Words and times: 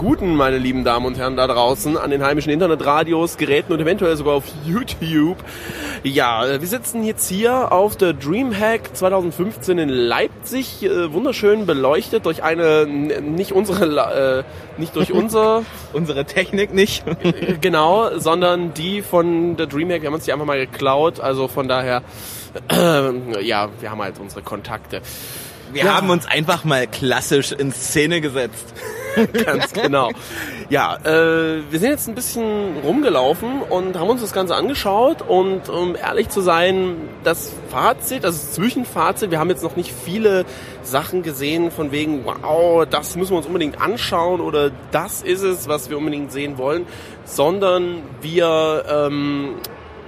guten, 0.00 0.34
meine 0.34 0.56
lieben 0.56 0.82
Damen 0.82 1.04
und 1.04 1.18
Herren 1.18 1.36
da 1.36 1.46
draußen 1.46 1.98
an 1.98 2.08
den 2.10 2.24
heimischen 2.24 2.50
Internetradios, 2.50 3.36
Geräten 3.36 3.74
und 3.74 3.80
eventuell 3.80 4.16
sogar 4.16 4.32
auf 4.32 4.44
YouTube. 4.64 5.36
Ja, 6.04 6.58
wir 6.58 6.66
sitzen 6.66 7.04
jetzt 7.04 7.28
hier 7.28 7.70
auf 7.70 7.96
der 7.96 8.14
Dreamhack 8.14 8.96
2015 8.96 9.76
in 9.78 9.90
Leipzig, 9.90 10.82
äh, 10.82 11.12
wunderschön 11.12 11.66
beleuchtet 11.66 12.24
durch 12.24 12.42
eine, 12.42 12.86
nicht 12.86 13.52
unsere, 13.52 14.44
äh, 14.78 14.80
nicht 14.80 14.96
durch 14.96 15.12
unser, 15.12 15.64
Unsere 15.92 16.24
Technik 16.24 16.72
nicht. 16.72 17.04
äh, 17.22 17.58
genau, 17.60 18.18
sondern 18.18 18.72
die 18.72 19.02
von 19.02 19.58
der 19.58 19.66
Dreamhack. 19.66 20.00
Wir 20.00 20.06
haben 20.06 20.14
uns 20.14 20.24
die 20.24 20.32
einfach 20.32 20.46
mal 20.46 20.58
geklaut, 20.66 21.20
also 21.20 21.46
von 21.46 21.68
daher, 21.68 22.00
äh, 22.72 23.44
ja, 23.44 23.68
wir 23.80 23.90
haben 23.90 24.00
halt 24.00 24.18
unsere 24.18 24.40
Kontakte. 24.40 25.02
Wir 25.74 25.84
Ja. 25.84 25.94
haben 25.94 26.08
uns 26.08 26.26
einfach 26.26 26.64
mal 26.64 26.86
klassisch 26.86 27.52
in 27.52 27.70
Szene 27.70 28.22
gesetzt. 28.22 28.72
Ganz 29.44 29.72
genau. 29.72 30.10
Ja, 30.68 30.96
äh, 31.04 31.62
wir 31.70 31.78
sind 31.78 31.90
jetzt 31.90 32.08
ein 32.08 32.14
bisschen 32.14 32.78
rumgelaufen 32.84 33.62
und 33.62 33.98
haben 33.98 34.08
uns 34.08 34.20
das 34.20 34.32
Ganze 34.32 34.54
angeschaut 34.54 35.22
und 35.22 35.68
um 35.68 35.96
ehrlich 35.96 36.28
zu 36.28 36.40
sein, 36.40 36.96
das 37.24 37.52
Fazit, 37.70 38.24
also 38.24 38.38
das 38.38 38.52
Zwischenfazit, 38.52 39.30
wir 39.30 39.38
haben 39.38 39.50
jetzt 39.50 39.62
noch 39.62 39.76
nicht 39.76 39.92
viele 39.92 40.44
Sachen 40.82 41.22
gesehen 41.22 41.70
von 41.70 41.92
wegen, 41.92 42.24
wow, 42.24 42.86
das 42.88 43.16
müssen 43.16 43.32
wir 43.32 43.38
uns 43.38 43.46
unbedingt 43.46 43.80
anschauen 43.80 44.40
oder 44.40 44.70
das 44.90 45.22
ist 45.22 45.42
es, 45.42 45.68
was 45.68 45.90
wir 45.90 45.98
unbedingt 45.98 46.32
sehen 46.32 46.58
wollen, 46.58 46.86
sondern 47.24 48.02
wir, 48.20 48.84
ähm, 48.88 49.54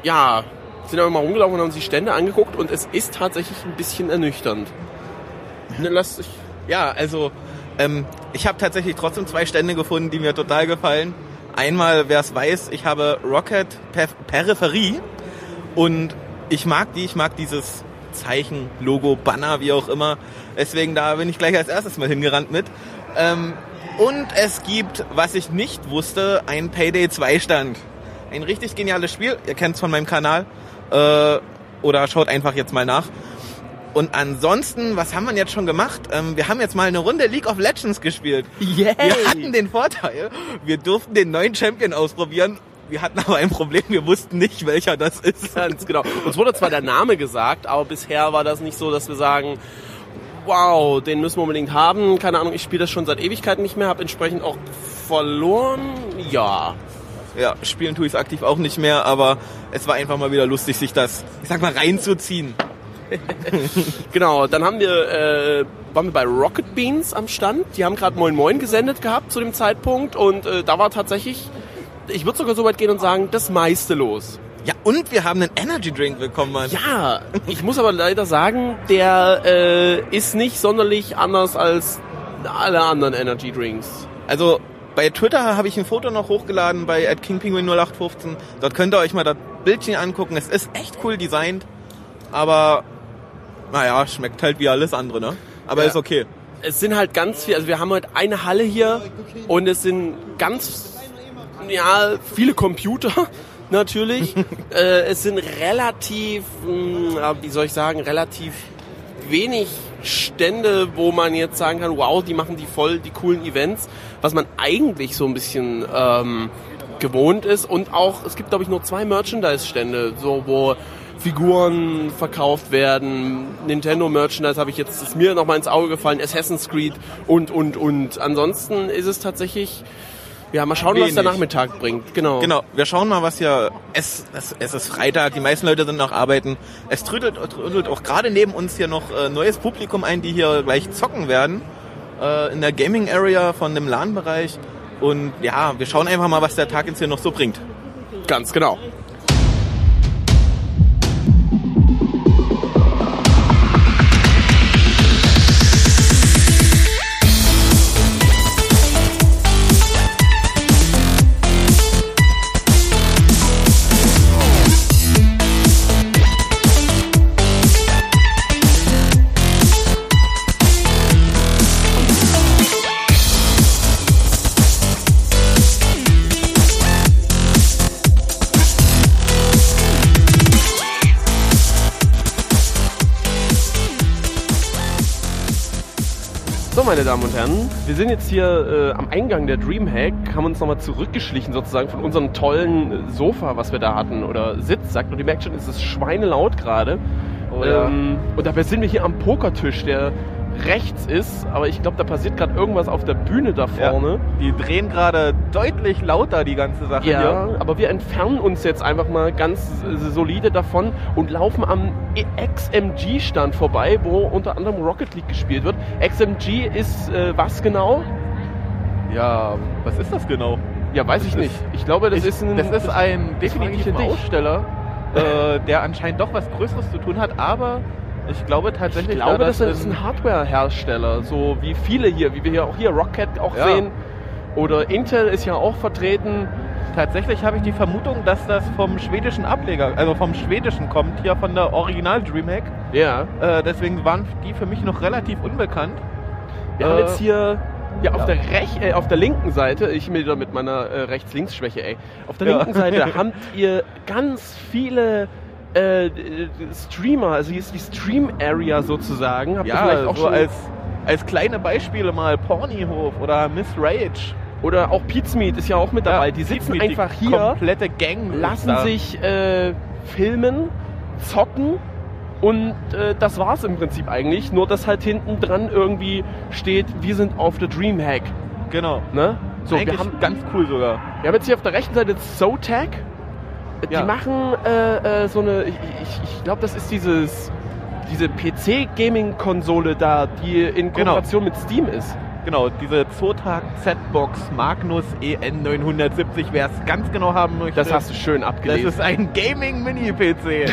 ja, 0.03 0.44
sind 0.87 0.98
einfach 0.98 1.12
mal 1.12 1.20
rumgelaufen 1.20 1.55
und 1.55 1.61
haben 1.61 1.66
uns 1.66 1.75
die 1.75 1.81
Stände 1.81 2.12
angeguckt 2.12 2.56
und 2.56 2.70
es 2.70 2.89
ist 2.92 3.14
tatsächlich 3.14 3.56
ein 3.64 3.77
bisschen 3.77 4.11
ernüchternd. 4.11 4.69
Ne, 5.78 5.89
lass 5.89 6.16
dich 6.16 6.28
Ja, 6.69 6.91
also 6.91 7.33
ähm, 7.83 8.06
ich 8.33 8.47
habe 8.47 8.58
tatsächlich 8.58 8.97
trotzdem 8.97 9.27
zwei 9.27 9.47
Stände 9.47 9.75
gefunden, 9.75 10.11
die 10.11 10.19
mir 10.19 10.34
total 10.34 10.66
gefallen. 10.66 11.14
Einmal, 11.55 12.08
wer 12.08 12.20
es 12.20 12.34
weiß, 12.34 12.69
ich 12.70 12.84
habe 12.84 13.19
Rocket 13.25 13.66
per 13.92 14.06
Peripherie 14.27 15.00
und 15.75 16.14
ich 16.48 16.66
mag 16.66 16.94
die, 16.94 17.05
ich 17.05 17.14
mag 17.14 17.36
dieses 17.36 17.84
Zeichen, 18.12 18.70
Logo, 18.80 19.16
Banner, 19.16 19.60
wie 19.60 19.72
auch 19.72 19.88
immer. 19.88 20.19
Deswegen 20.56 20.94
da 20.94 21.14
bin 21.16 21.28
ich 21.28 21.38
gleich 21.38 21.56
als 21.56 21.69
erstes 21.69 21.98
mal 21.98 22.08
hingerannt 22.08 22.50
mit. 22.50 22.66
Ähm, 23.16 23.55
und 23.98 24.27
es 24.34 24.62
gibt, 24.62 25.05
was 25.14 25.34
ich 25.34 25.50
nicht 25.50 25.91
wusste, 25.91 26.42
ein 26.47 26.70
Payday 26.70 27.08
2 27.08 27.38
Stand. 27.41 27.78
Ein 28.30 28.42
richtig 28.42 28.75
geniales 28.75 29.12
Spiel, 29.12 29.36
ihr 29.47 29.55
kennt 29.55 29.75
es 29.75 29.80
von 29.80 29.91
meinem 29.91 30.06
Kanal. 30.06 30.47
Äh, 30.91 31.38
oder 31.83 32.06
schaut 32.06 32.28
einfach 32.28 32.55
jetzt 32.55 32.72
mal 32.72 32.86
nach. 32.86 33.06
Und 33.94 34.14
ansonsten, 34.14 34.96
was 34.96 35.14
haben 35.14 35.26
wir 35.26 35.34
jetzt 35.34 35.52
schon 35.52 35.66
gemacht? 35.66 36.00
Ähm, 36.12 36.36
wir 36.36 36.48
haben 36.48 36.60
jetzt 36.60 36.74
mal 36.74 36.88
eine 36.88 36.98
Runde 36.98 37.26
League 37.26 37.46
of 37.46 37.58
Legends 37.58 38.00
gespielt. 38.00 38.46
Yay! 38.58 38.94
Wir 38.96 39.28
hatten 39.28 39.52
den 39.52 39.68
Vorteil, 39.68 40.30
wir 40.64 40.78
durften 40.78 41.14
den 41.14 41.30
neuen 41.30 41.54
Champion 41.54 41.92
ausprobieren. 41.92 42.58
Wir 42.88 43.02
hatten 43.02 43.18
aber 43.18 43.36
ein 43.36 43.50
Problem, 43.50 43.82
wir 43.88 44.06
wussten 44.06 44.38
nicht, 44.38 44.66
welcher 44.66 44.96
das 44.96 45.20
ist. 45.20 45.54
Ganz 45.54 45.86
genau. 45.86 46.02
Uns 46.24 46.36
wurde 46.36 46.54
zwar 46.54 46.70
der 46.70 46.82
Name 46.82 47.16
gesagt, 47.16 47.66
aber 47.66 47.84
bisher 47.84 48.32
war 48.32 48.44
das 48.44 48.60
nicht 48.60 48.76
so, 48.76 48.91
dass 48.91 49.08
wir 49.08 49.14
sagen, 49.14 49.58
wow, 50.47 51.02
den 51.02 51.20
müssen 51.20 51.36
wir 51.36 51.42
unbedingt 51.42 51.72
haben. 51.72 52.19
Keine 52.19 52.38
Ahnung, 52.38 52.52
ich 52.52 52.62
spiele 52.62 52.81
das 52.81 52.91
schon 52.91 53.06
seit 53.06 53.20
Ewigkeiten 53.20 53.62
nicht 53.62 53.76
mehr, 53.76 53.88
habe 53.88 54.02
entsprechend 54.02 54.42
auch 54.42 54.56
verloren. 55.06 55.81
Ja. 56.31 56.75
Ja, 57.38 57.54
spielen 57.62 57.94
tue 57.94 58.06
ich 58.06 58.12
es 58.12 58.19
aktiv 58.19 58.42
auch 58.42 58.58
nicht 58.58 58.78
mehr, 58.78 59.06
aber 59.06 59.38
es 59.70 59.86
war 59.86 59.94
einfach 59.94 60.19
mal 60.19 60.32
wieder 60.32 60.47
lustig, 60.47 60.76
sich 60.76 60.92
das, 60.92 61.25
ich 61.42 61.48
sag 61.48 61.62
mal, 61.62 61.72
reinzuziehen. 61.72 62.54
Genau, 64.12 64.47
dann 64.47 64.65
haben 64.65 64.81
wir, 64.81 65.09
äh, 65.09 65.65
waren 65.95 66.06
wir 66.06 66.12
bei 66.12 66.25
Rocket 66.25 66.75
Beans 66.75 67.12
am 67.15 67.28
Stand. 67.28 67.65
Die 67.77 67.84
haben 67.84 67.97
gerade 67.97 68.19
Moin 68.19 68.34
Moin 68.34 68.59
gesendet 68.59 69.03
gehabt 69.03 69.33
zu 69.33 69.41
dem 69.41 69.53
Zeitpunkt 69.53 70.17
und 70.17 70.47
äh, 70.47 70.62
da 70.62 70.78
war 70.78 70.91
tatsächlich, 70.91 71.49
ich 72.09 72.25
würde 72.25 72.39
sogar 72.39 72.55
so 72.55 72.65
weit 72.65 72.78
gehen 72.78 72.91
und 72.91 73.00
sagen, 73.00 73.28
das 73.31 73.50
meiste 73.50 73.95
los. 73.95 74.39
Ja, 74.65 74.75
und 74.84 75.11
wir 75.11 75.25
haben 75.25 75.43
einen 75.43 75.50
Energy 75.56 75.91
Drink 75.91 76.21
bekommen, 76.21 76.53
Mann. 76.53 76.71
Ja, 76.71 77.23
ich 77.49 77.62
muss 77.62 77.78
aber 77.78 77.91
leider 77.91 78.27
sagen, 78.27 78.77
der 78.89 79.43
äh, 79.44 80.17
ist 80.17 80.37
nicht 80.37 80.61
sonderlich 80.61 81.17
anders 81.17 81.56
als 81.56 82.00
alle 82.44 82.81
anderen 82.81 83.15
Energy 83.15 83.50
Drinks. 83.50 84.06
Also 84.29 84.61
bei 84.94 85.11
Twitter 85.11 85.56
habe 85.56 85.69
ich 85.69 85.79
ein 85.79 85.84
Foto 85.84 86.11
noch 86.11 86.29
hochgeladen 86.29 86.87
bei 86.87 87.11
@kingpenguin0815. 87.11 88.37
Dort 88.61 88.75
könnt 88.75 88.94
ihr 88.94 88.99
euch 88.99 89.15
mal 89.15 89.25
das 89.25 89.37
Bildchen 89.65 89.97
angucken. 89.97 90.37
Es 90.37 90.49
ist 90.49 90.71
echt 90.75 90.99
cool 91.03 91.17
designt, 91.17 91.67
aber 92.31 92.84
naja, 93.72 94.06
schmeckt 94.06 94.43
halt 94.43 94.59
wie 94.59 94.69
alles 94.69 94.93
andere, 94.94 95.21
ne? 95.21 95.37
Aber 95.66 95.83
Ja. 95.83 95.88
ist 95.88 95.97
okay. 95.97 96.27
Es 96.62 96.78
sind 96.78 96.94
halt 96.94 97.12
ganz 97.15 97.44
viel, 97.44 97.55
also 97.56 97.66
wir 97.66 97.81
haben 97.81 97.91
heute 97.91 98.09
eine 98.15 98.44
Halle 98.44 98.62
hier 98.62 99.03
und 99.49 99.66
es 99.66 99.83
sind 99.83 100.15
ganz, 100.38 100.93
ja, 101.69 102.12
viele 102.34 102.55
Computer 102.55 103.11
natürlich. 103.71 104.34
äh, 104.71 105.03
es 105.06 105.22
sind 105.25 105.38
relativ, 105.38 106.44
mh, 106.65 107.37
wie 107.43 107.49
soll 107.49 107.65
ich 107.65 107.72
sagen, 107.72 108.00
relativ 108.00 108.53
wenig 109.28 109.66
Stände, 110.03 110.88
wo 110.97 111.11
man 111.12 111.34
jetzt 111.34 111.56
sagen 111.56 111.81
kann, 111.81 111.97
wow, 111.97 112.22
die 112.22 112.34
machen 112.34 112.56
die 112.56 112.66
voll 112.66 112.99
die 112.99 113.11
coolen 113.11 113.44
Events, 113.44 113.88
was 114.21 114.34
man 114.34 114.47
eigentlich 114.56 115.16
so 115.16 115.27
ein 115.27 115.34
bisschen 115.34 115.84
ähm, 115.94 116.50
gewohnt 116.99 117.44
ist. 117.44 117.65
Und 117.69 117.93
auch, 117.93 118.25
es 118.27 118.34
gibt 118.37 118.50
glaube 118.50 118.65
ich 118.65 118.71
nur 118.71 118.82
zwei 118.82 119.05
Merchandise-Stände, 119.05 120.15
so 120.21 120.43
wo 120.47 120.75
Figuren 121.22 122.10
verkauft 122.10 122.71
werden. 122.72 123.47
Nintendo 123.66 124.09
Merchandise 124.09 124.59
habe 124.59 124.71
ich 124.71 124.77
jetzt, 124.77 125.03
ist 125.03 125.16
mir 125.16 125.34
nochmal 125.34 125.56
ins 125.56 125.69
Auge 125.69 125.88
gefallen, 125.88 126.21
Assassin's 126.21 126.69
Creed 126.69 126.94
und, 127.27 127.50
und, 127.50 127.77
und. 127.77 128.19
Ansonsten 128.19 128.88
ist 128.88 129.06
es 129.06 129.21
tatsächlich, 129.21 129.84
ja, 130.53 130.66
mal 130.66 130.75
schauen, 130.75 130.94
was 130.94 131.03
Wenig. 131.03 131.15
der 131.15 131.22
Nachmittag 131.22 131.78
bringt. 131.78 132.12
Genau. 132.15 132.41
Genau, 132.41 132.62
wir 132.75 132.87
schauen 132.87 133.09
mal, 133.09 133.22
was 133.22 133.38
hier. 133.38 133.71
Es, 133.93 134.25
es, 134.34 134.55
es 134.59 134.75
ist 134.75 134.88
Freitag, 134.88 135.34
die 135.34 135.41
meisten 135.41 135.66
Leute 135.66 135.84
sind 135.84 135.97
noch 135.97 136.12
arbeiten. 136.12 136.56
Es 136.88 137.05
trödelt, 137.05 137.37
trödelt 137.50 137.88
auch 137.88 138.03
gerade 138.03 138.31
neben 138.31 138.53
uns 138.53 138.77
hier 138.77 138.88
noch 138.88 139.11
äh, 139.11 139.28
neues 139.28 139.59
Publikum 139.59 140.05
ein, 140.05 140.22
die 140.22 140.32
hier 140.32 140.62
gleich 140.62 140.91
zocken 140.91 141.28
werden. 141.28 141.62
Äh, 142.21 142.53
in 142.53 142.61
der 142.61 142.72
Gaming 142.72 143.09
Area 143.09 143.53
von 143.53 143.75
dem 143.75 143.88
LAN-Bereich. 143.88 144.59
Und 145.00 145.32
ja, 145.43 145.75
wir 145.78 145.87
schauen 145.87 146.09
einfach 146.09 146.28
mal, 146.28 146.43
was 146.43 146.55
der 146.55 146.69
Tag 146.69 146.87
jetzt 146.87 146.99
hier 146.99 147.09
noch 147.09 147.19
so 147.19 147.31
bringt. 147.31 147.61
Ganz 148.27 148.53
genau. 148.53 148.78
Meine 186.93 187.05
Damen 187.05 187.23
und 187.23 187.35
Herren, 187.35 187.71
wir 187.87 187.94
sind 187.94 188.11
jetzt 188.11 188.29
hier 188.29 188.93
äh, 188.94 188.99
am 188.99 189.09
Eingang 189.09 189.47
der 189.47 189.56
Dreamhack, 189.56 190.12
haben 190.37 190.44
uns 190.44 190.61
nochmal 190.61 190.77
zurückgeschlichen 190.77 191.55
sozusagen 191.55 191.89
von 191.89 192.05
unserem 192.05 192.35
tollen 192.35 192.93
äh, 192.93 193.11
Sofa, 193.11 193.56
was 193.56 193.73
wir 193.73 193.79
da 193.79 193.94
hatten, 193.94 194.23
oder 194.23 194.61
Sitz, 194.61 194.93
sagt 194.93 195.11
und 195.11 195.19
ihr 195.19 195.25
merkt 195.25 195.43
schon, 195.43 195.55
es 195.55 195.67
ist 195.67 195.83
schweinelaut 195.83 196.59
gerade. 196.59 196.99
Oh 197.50 197.65
ja. 197.65 197.87
ähm, 197.87 198.19
und 198.37 198.47
dabei 198.47 198.62
sind 198.62 198.83
wir 198.83 198.89
hier 198.91 199.05
am 199.05 199.19
Pokertisch, 199.21 199.87
der 199.87 200.12
rechts 200.64 201.06
ist, 201.06 201.47
aber 201.53 201.69
ich 201.69 201.82
glaube, 201.82 201.97
da 201.97 202.05
passiert 202.05 202.37
gerade 202.37 202.55
irgendwas 202.55 202.88
auf 202.88 203.05
der 203.05 203.14
Bühne 203.14 203.53
da 203.53 203.67
vorne. 203.67 204.20
Die 204.41 204.53
drehen 204.53 204.88
gerade 204.88 205.35
deutlich 205.53 206.03
lauter 206.03 206.44
die 206.44 206.55
ganze 206.55 206.87
Sache 206.87 207.09
Ja, 207.09 207.20
hier. 207.20 207.56
aber 207.59 207.79
wir 207.79 207.88
entfernen 207.91 208.38
uns 208.38 208.64
jetzt 208.64 208.82
einfach 208.82 209.09
mal 209.09 209.32
ganz 209.32 209.82
solide 209.97 210.50
davon 210.50 210.93
und 211.17 211.31
laufen 211.31 211.64
am 211.64 211.93
XMG-Stand 212.37 213.55
vorbei, 213.55 213.99
wo 214.03 214.19
unter 214.19 214.56
anderem 214.56 214.82
Rocket 214.82 215.14
League 215.14 215.29
gespielt 215.29 215.64
wird. 215.64 215.76
XMG 216.00 216.67
ist 216.75 217.08
äh, 217.11 217.37
was 217.37 217.62
genau? 217.62 218.03
Ja, 219.15 219.56
was 219.85 219.99
ist 219.99 220.12
das 220.12 220.26
genau? 220.26 220.58
Ja, 220.94 221.06
weiß 221.06 221.25
ich 221.26 221.37
nicht. 221.37 221.55
Ich 221.73 221.85
glaube, 221.85 222.11
das 222.11 222.20
ich, 222.20 222.26
ist 222.26 222.43
ein... 222.43 222.56
das 222.56 222.70
ist 222.70 222.88
ein 222.88 223.37
dich. 223.41 223.55
Aussteller, 223.94 224.65
äh, 225.15 225.61
der 225.67 225.82
anscheinend 225.82 226.20
doch 226.20 226.32
was 226.32 226.50
Größeres 226.50 226.91
zu 226.91 226.99
tun 226.99 227.19
hat, 227.19 227.38
aber 227.38 227.81
ich 228.28 228.46
glaube 228.46 228.72
tatsächlich, 228.72 229.16
Ich 229.16 229.22
glaube, 229.22 229.38
da 229.38 229.44
das 229.46 229.60
ist 229.60 229.84
in- 229.84 229.92
ein 229.92 230.02
Hardware-Hersteller, 230.02 231.22
so 231.22 231.56
wie 231.60 231.74
viele 231.74 232.08
hier, 232.08 232.34
wie 232.34 232.42
wir 232.44 232.50
hier 232.50 232.64
auch 232.64 232.76
hier 232.76 232.90
Rocket 232.90 233.38
auch 233.40 233.56
Ja. 233.56 233.64
sehen. 233.64 233.90
Oder 234.54 234.90
Intel 234.90 235.28
ist 235.28 235.44
ja 235.46 235.54
auch 235.54 235.76
vertreten. 235.76 236.46
Tatsächlich 236.94 237.42
habe 237.42 237.56
ich 237.56 237.62
die 237.62 237.72
Vermutung, 237.72 238.22
dass 238.26 238.46
das 238.46 238.62
vom 238.76 238.98
schwedischen 238.98 239.46
Ableger, 239.46 239.92
also 239.96 240.14
vom 240.14 240.34
schwedischen 240.34 240.90
kommt, 240.90 241.20
hier 241.22 241.34
von 241.36 241.54
der 241.54 241.72
Original 241.72 242.22
Dreamhack. 242.22 242.64
Ja. 242.92 243.26
Äh, 243.40 243.62
deswegen 243.62 244.04
waren 244.04 244.26
die 244.44 244.52
für 244.52 244.66
mich 244.66 244.82
noch 244.82 245.00
relativ 245.00 245.38
unbekannt. 245.42 245.94
Wir 246.76 246.86
haben 246.86 246.98
Äh, 246.98 247.00
jetzt 247.00 247.19
hier 247.19 247.58
ja, 248.02 248.12
auf, 248.12 248.20
ja. 248.20 248.26
Der 248.26 248.36
Rech 248.36 248.78
äh, 248.82 248.92
auf 248.92 249.08
der 249.08 249.16
linken 249.16 249.52
Seite, 249.52 249.90
ich 249.90 250.12
wieder 250.12 250.36
mit 250.36 250.52
meiner 250.52 250.86
äh, 250.86 251.00
Rechts-Links-Schwäche, 251.04 251.82
ey. 251.82 251.96
Auf 252.26 252.36
der 252.36 252.48
Ja. 252.48 252.56
linken 252.58 252.74
Seite 252.74 253.06
habt 253.16 253.32
ihr 253.54 253.84
ganz 254.06 254.54
viele 254.70 255.28
äh, 255.74 256.10
Streamer, 256.72 257.28
also 257.28 257.50
hier 257.50 257.60
ist 257.60 257.74
die 257.74 257.78
Stream-Area 257.78 258.82
sozusagen. 258.82 259.58
Habt 259.58 259.69
Ja, 259.69 259.76
vielleicht 259.76 260.06
auch 260.06 260.16
so 260.16 260.24
schon, 260.24 260.34
als, 260.34 260.52
als 261.06 261.26
kleine 261.26 261.58
Beispiele 261.58 262.12
mal 262.12 262.36
Pornyhof 262.38 263.14
oder 263.20 263.48
Miss 263.48 263.66
Rage. 263.78 264.34
oder 264.62 264.90
auch 264.90 265.06
Pizmeet 265.06 265.56
ist 265.56 265.69
ja 265.69 265.76
auch 265.76 265.92
mit 265.92 266.06
dabei. 266.06 266.26
Ja, 266.26 266.32
die 266.32 266.44
sitzen 266.44 266.72
Pizmeet, 266.72 266.82
die 266.82 266.88
einfach 266.88 267.12
hier, 267.12 267.30
Komplette 267.30 267.88
Gang. 267.88 268.34
lassen 268.34 268.76
sich 268.78 269.20
äh, 269.22 269.74
filmen, 270.04 270.69
zocken 271.19 271.78
und 272.40 272.74
äh, 272.92 273.14
das 273.19 273.38
war's 273.38 273.64
im 273.64 273.76
Prinzip 273.76 274.08
eigentlich. 274.08 274.52
Nur 274.52 274.66
dass 274.66 274.86
halt 274.86 275.02
hinten 275.02 275.40
dran 275.40 275.69
irgendwie 275.70 276.24
steht, 276.50 276.86
wir 277.00 277.14
sind 277.14 277.38
auf 277.38 277.58
der 277.58 277.69
Dreamhack. 277.69 278.22
Genau. 278.70 279.00
Ne? 279.12 279.36
So, 279.64 279.76
Eigentlich 279.76 279.92
wir 279.92 279.98
haben, 279.98 280.20
ganz 280.20 280.38
cool 280.52 280.66
sogar. 280.66 281.00
wir 281.22 281.28
haben 281.28 281.34
jetzt 281.34 281.46
hier 281.46 281.54
auf 281.54 281.62
der 281.62 281.72
rechten 281.72 281.94
Seite 281.94 282.16
Zotac. 282.16 282.88
Die 283.88 283.94
Ja. 283.94 284.05
machen 284.05 284.55
äh, 284.64 285.25
äh, 285.25 285.29
so 285.29 285.40
eine, 285.40 285.64
ich, 285.64 285.75
ich, 286.02 286.20
ich 286.25 286.44
glaube, 286.44 286.61
das 286.61 286.75
ist 286.76 286.90
dieses, 286.90 287.50
diese 288.11 288.29
PC-Gaming-Konsole 288.29 289.96
da, 289.96 290.26
die 290.43 290.62
in 290.62 290.93
Genau. 290.93 291.12
Kooperation 291.14 291.44
mit 291.44 291.56
Steam 291.56 291.87
ist. 291.88 292.17
Genau, 292.44 292.69
diese 292.81 293.06
Zotac 293.20 293.62
Z-Box 293.84 294.50
Magnus 294.56 295.05
E 295.20 295.37
EN970, 295.37 296.46
wer 296.50 296.67
es 296.67 296.87
ganz 296.87 297.11
genau 297.12 297.32
haben 297.34 297.56
möchte. 297.61 297.76
Das 297.76 297.93
hast 297.93 298.11
du 298.11 298.14
schön 298.14 298.40
das 298.40 298.50
abgelesen. 298.50 298.88
ist 298.88 299.00
ein 299.00 299.29
Gaming-Mini-PC. 299.32 300.69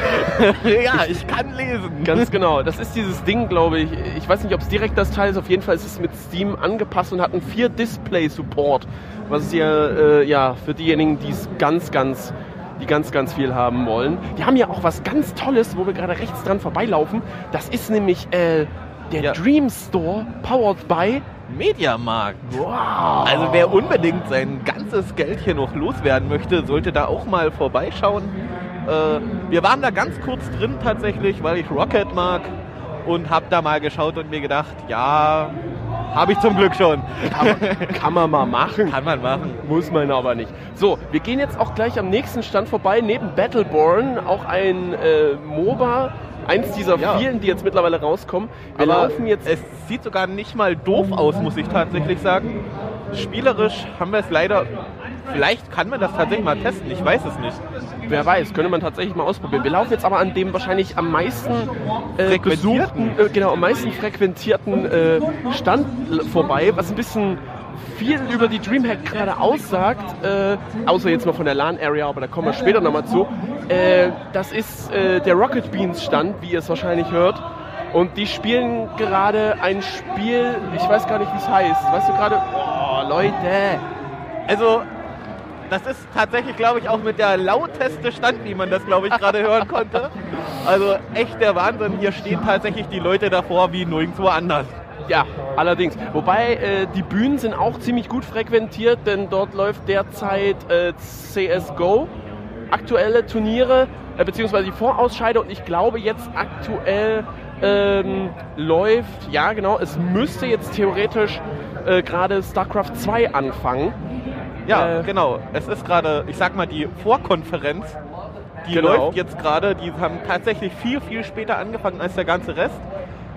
ja, 0.83 1.06
ich 1.07 1.27
kann 1.27 1.53
lesen. 1.56 2.03
Ganz 2.03 2.31
genau. 2.31 2.63
Das 2.63 2.79
ist 2.79 2.95
dieses 2.95 3.23
Ding, 3.23 3.50
glaube 3.50 3.81
ich. 3.81 3.89
Ich 4.17 4.27
weiß 4.27 4.44
nicht, 4.44 4.53
ob 4.56 4.61
es 4.61 4.67
direkt 4.67 4.97
das 4.97 5.11
Teil 5.11 5.29
ist. 5.29 5.38
Auf 5.38 5.47
jeden 5.47 5.61
Fall 5.61 5.75
ist 5.75 5.85
es 5.85 6.00
mit 6.00 6.09
Steam 6.15 6.56
angepasst 6.59 7.13
und 7.13 7.21
hat 7.21 7.33
einen 7.33 7.44
4-Display-Support. 7.44 8.88
Was 9.29 9.44
ist 9.44 9.53
ja, 9.53 9.85
äh, 9.89 10.23
ja 10.23 10.56
für 10.65 10.73
diejenigen, 10.73 11.19
die 11.19 11.29
es 11.29 11.47
ganz, 11.59 11.91
ganz, 11.91 12.33
die 12.79 12.85
ganz, 12.85 13.11
ganz 13.11 13.33
viel 13.33 13.53
haben 13.53 13.85
wollen. 13.85 14.17
Die 14.37 14.45
haben 14.45 14.55
ja 14.55 14.69
auch 14.69 14.83
was 14.83 15.03
ganz 15.03 15.33
Tolles, 15.33 15.75
wo 15.77 15.85
wir 15.85 15.93
gerade 15.93 16.17
rechts 16.17 16.43
dran 16.43 16.59
vorbeilaufen. 16.59 17.21
Das 17.51 17.69
ist 17.69 17.89
nämlich 17.89 18.27
äh, 18.31 18.65
der 19.11 19.21
Ja. 19.21 19.31
Dream 19.33 19.69
Store, 19.69 20.25
powered 20.43 20.87
by. 20.87 21.21
Mediamarkt. 21.57 22.37
Wow. 22.51 23.27
Also 23.27 23.47
wer 23.51 23.73
unbedingt 23.73 24.27
sein 24.29 24.61
ganzes 24.65 25.15
Geld 25.15 25.39
hier 25.39 25.55
noch 25.55 25.73
loswerden 25.73 26.29
möchte, 26.29 26.65
sollte 26.65 26.91
da 26.91 27.05
auch 27.05 27.25
mal 27.25 27.51
vorbeischauen. 27.51 28.23
Äh, 28.87 29.19
wir 29.49 29.63
waren 29.63 29.81
da 29.81 29.89
ganz 29.89 30.19
kurz 30.21 30.49
drin 30.57 30.75
tatsächlich, 30.83 31.41
weil 31.41 31.57
ich 31.57 31.69
Rocket 31.71 32.13
mag 32.13 32.41
und 33.07 33.29
hab 33.31 33.49
da 33.49 33.61
mal 33.63 33.79
geschaut 33.79 34.17
und 34.17 34.29
mir 34.29 34.41
gedacht, 34.41 34.75
ja, 34.87 35.49
habe 36.13 36.33
ich 36.33 36.39
zum 36.39 36.56
Glück 36.56 36.75
schon. 36.75 37.01
Kann 37.94 38.13
man 38.13 38.29
mal 38.29 38.45
machen. 38.45 38.91
Kann 38.91 39.03
man 39.03 39.21
machen. 39.21 39.53
Muss 39.67 39.91
man 39.91 40.09
aber 40.11 40.35
nicht. 40.35 40.51
So, 40.75 40.97
wir 41.11 41.19
gehen 41.19 41.39
jetzt 41.39 41.59
auch 41.59 41.75
gleich 41.75 42.00
am 42.00 42.09
nächsten 42.09 42.44
Stand 42.44 42.69
vorbei. 42.69 43.01
Neben 43.01 43.35
Battleborn 43.35 44.17
auch 44.25 44.45
ein 44.45 44.94
äh, 44.94 45.33
MOBA. 45.45 46.11
Eins 46.47 46.71
dieser 46.71 46.97
Ja. 46.97 47.17
vielen, 47.17 47.39
die 47.41 47.47
jetzt 47.47 47.63
mittlerweile 47.63 48.01
rauskommen. 48.01 48.50
Wir 48.77 48.89
Aber 48.91 49.03
laufen 49.03 49.27
jetzt. 49.27 49.47
Es 49.47 49.59
sieht 49.88 50.03
sogar 50.03 50.25
nicht 50.25 50.56
mal 50.56 50.75
doof 50.75 51.11
aus, 51.11 51.35
muss 51.41 51.56
ich 51.57 51.67
tatsächlich 51.67 52.19
sagen. 52.19 52.65
Spielerisch 53.13 53.85
haben 54.00 54.11
wir 54.11 54.19
es 54.19 54.29
leider. 54.29 54.65
Vielleicht 55.31 55.71
kann 55.71 55.89
man 55.89 56.00
das 56.00 56.11
tatsächlich 56.11 56.44
mal 56.44 56.57
testen, 56.57 56.89
ich 56.89 57.03
weiß 57.03 57.21
es 57.25 57.38
nicht. 57.39 57.56
wer 58.07 58.25
weiß, 58.25 58.53
könnte 58.53 58.69
man 58.69 58.81
tatsächlich 58.81 59.15
mal 59.15 59.23
ausprobieren. 59.23 59.63
Wir 59.63 59.71
laufen 59.71 59.91
jetzt 59.91 60.06
aber 60.06 60.17
an 60.17 60.33
dem 60.33 60.53
wahrscheinlich 60.53 60.97
am 60.97 61.11
meisten 61.11 61.53
äh, 62.17 62.29
Frequentierten. 62.29 63.09
besuchten, 63.09 63.11
äh, 63.19 63.29
genau, 63.29 63.53
am 63.53 63.59
meisten 63.59 63.91
frequentierten 63.91 64.85
äh, 64.85 65.19
Stand 65.53 65.85
vorbei, 66.31 66.71
was 66.75 66.89
ein 66.89 66.95
bisschen 66.95 67.38
viel 67.97 68.19
über 68.33 68.47
die 68.47 68.59
Dreamhack 68.59 69.06
gerade 69.06 69.38
aussagt, 69.39 70.23
äh, 70.23 70.57
außer 70.85 71.09
jetzt 71.09 71.25
noch 71.25 71.35
von 71.35 71.45
der 71.45 71.53
LAN-Area, 71.53 72.07
aber 72.07 72.21
da 72.21 72.27
kommen 72.27 72.47
wir 72.47 72.53
später 72.53 72.81
nochmal 72.81 73.06
zu. 73.06 73.27
Äh, 73.67 74.09
das 74.33 74.51
ist 74.51 74.91
äh, 74.91 75.19
der 75.19 75.35
Rocket 75.35 75.71
Beans 75.71 76.03
Stand, 76.03 76.41
wie 76.41 76.51
ihr 76.51 76.59
es 76.59 76.69
wahrscheinlich 76.69 77.11
hört. 77.11 77.41
Und 77.94 78.17
die 78.17 78.27
spielen 78.27 78.88
gerade 78.97 79.56
ein 79.61 79.81
Spiel, 79.81 80.56
ich 80.75 80.88
weiß 80.88 81.07
gar 81.07 81.19
nicht, 81.19 81.33
wie 81.33 81.38
es 81.38 81.50
heißt. 81.50 81.91
Weißt 81.91 82.09
du 82.09 82.13
gerade? 82.13 82.39
Leute! 83.09 83.79
Also, 84.47 84.83
das 85.71 85.81
ist 85.88 86.07
tatsächlich, 86.13 86.56
glaube 86.56 86.79
ich, 86.79 86.88
auch 86.88 87.01
mit 87.01 87.17
der 87.17 87.38
lauteste 87.38 88.11
Stand, 88.11 88.44
wie 88.45 88.53
man 88.53 88.69
das, 88.69 88.85
glaube 88.85 89.07
ich, 89.07 89.13
gerade 89.17 89.41
hören 89.41 89.67
konnte. 89.67 90.11
Also 90.67 90.95
echt 91.15 91.41
der 91.41 91.56
Wahnsinn. 91.56 91.97
Hier 92.00 92.11
stehen 92.11 92.39
tatsächlich 92.45 92.88
die 92.88 93.00
Leute 93.00 93.31
davor 93.31 93.71
wie 93.71 93.83
nirgendwo 93.85 94.27
anders. 94.27 94.67
Ja, 95.07 95.25
allerdings. 95.56 95.95
Wobei 96.13 96.53
äh, 96.56 96.88
die 96.94 97.01
Bühnen 97.01 97.39
sind 97.39 97.56
auch 97.56 97.79
ziemlich 97.79 98.09
gut 98.09 98.23
frequentiert, 98.23 99.00
denn 99.07 99.27
dort 99.29 99.56
läuft 99.56 99.88
derzeit 99.88 100.57
äh, 100.69 100.94
CSGO, 100.97 102.07
aktuelle 102.69 103.25
Turniere, 103.25 103.88
äh, 104.19 104.23
beziehungsweise 104.23 104.65
die 104.65 104.71
Vorausscheide 104.71 105.41
und 105.41 105.51
ich 105.51 105.65
glaube 105.65 106.00
jetzt 106.00 106.29
aktuell 106.35 107.23
ähm, 107.61 108.29
läuft, 108.56 109.29
ja 109.31 109.53
genau, 109.53 109.79
es 109.79 109.97
müsste 109.97 110.45
jetzt 110.45 110.73
theoretisch 110.73 111.39
äh, 111.85 112.01
gerade 112.01 112.41
StarCraft 112.44 112.94
2 112.95 113.33
anfangen. 113.33 113.94
Ja, 114.67 115.00
Äh, 115.00 115.03
genau. 115.03 115.39
Es 115.53 115.67
ist 115.67 115.85
gerade, 115.85 116.23
ich 116.27 116.38
sag 116.38 116.56
mal, 116.56 116.67
die 116.67 116.88
Vorkonferenz. 117.03 117.85
Die 118.67 118.73
Genau. 118.75 118.89
läuft 119.06 119.17
jetzt 119.17 119.39
gerade. 119.39 119.73
Die 119.75 119.91
haben 119.94 120.19
tatsächlich 120.27 120.71
viel, 120.73 121.01
viel 121.01 121.23
später 121.23 121.57
angefangen 121.57 122.00
als 122.01 122.13
der 122.15 122.25
ganze 122.25 122.56
Rest. 122.56 122.79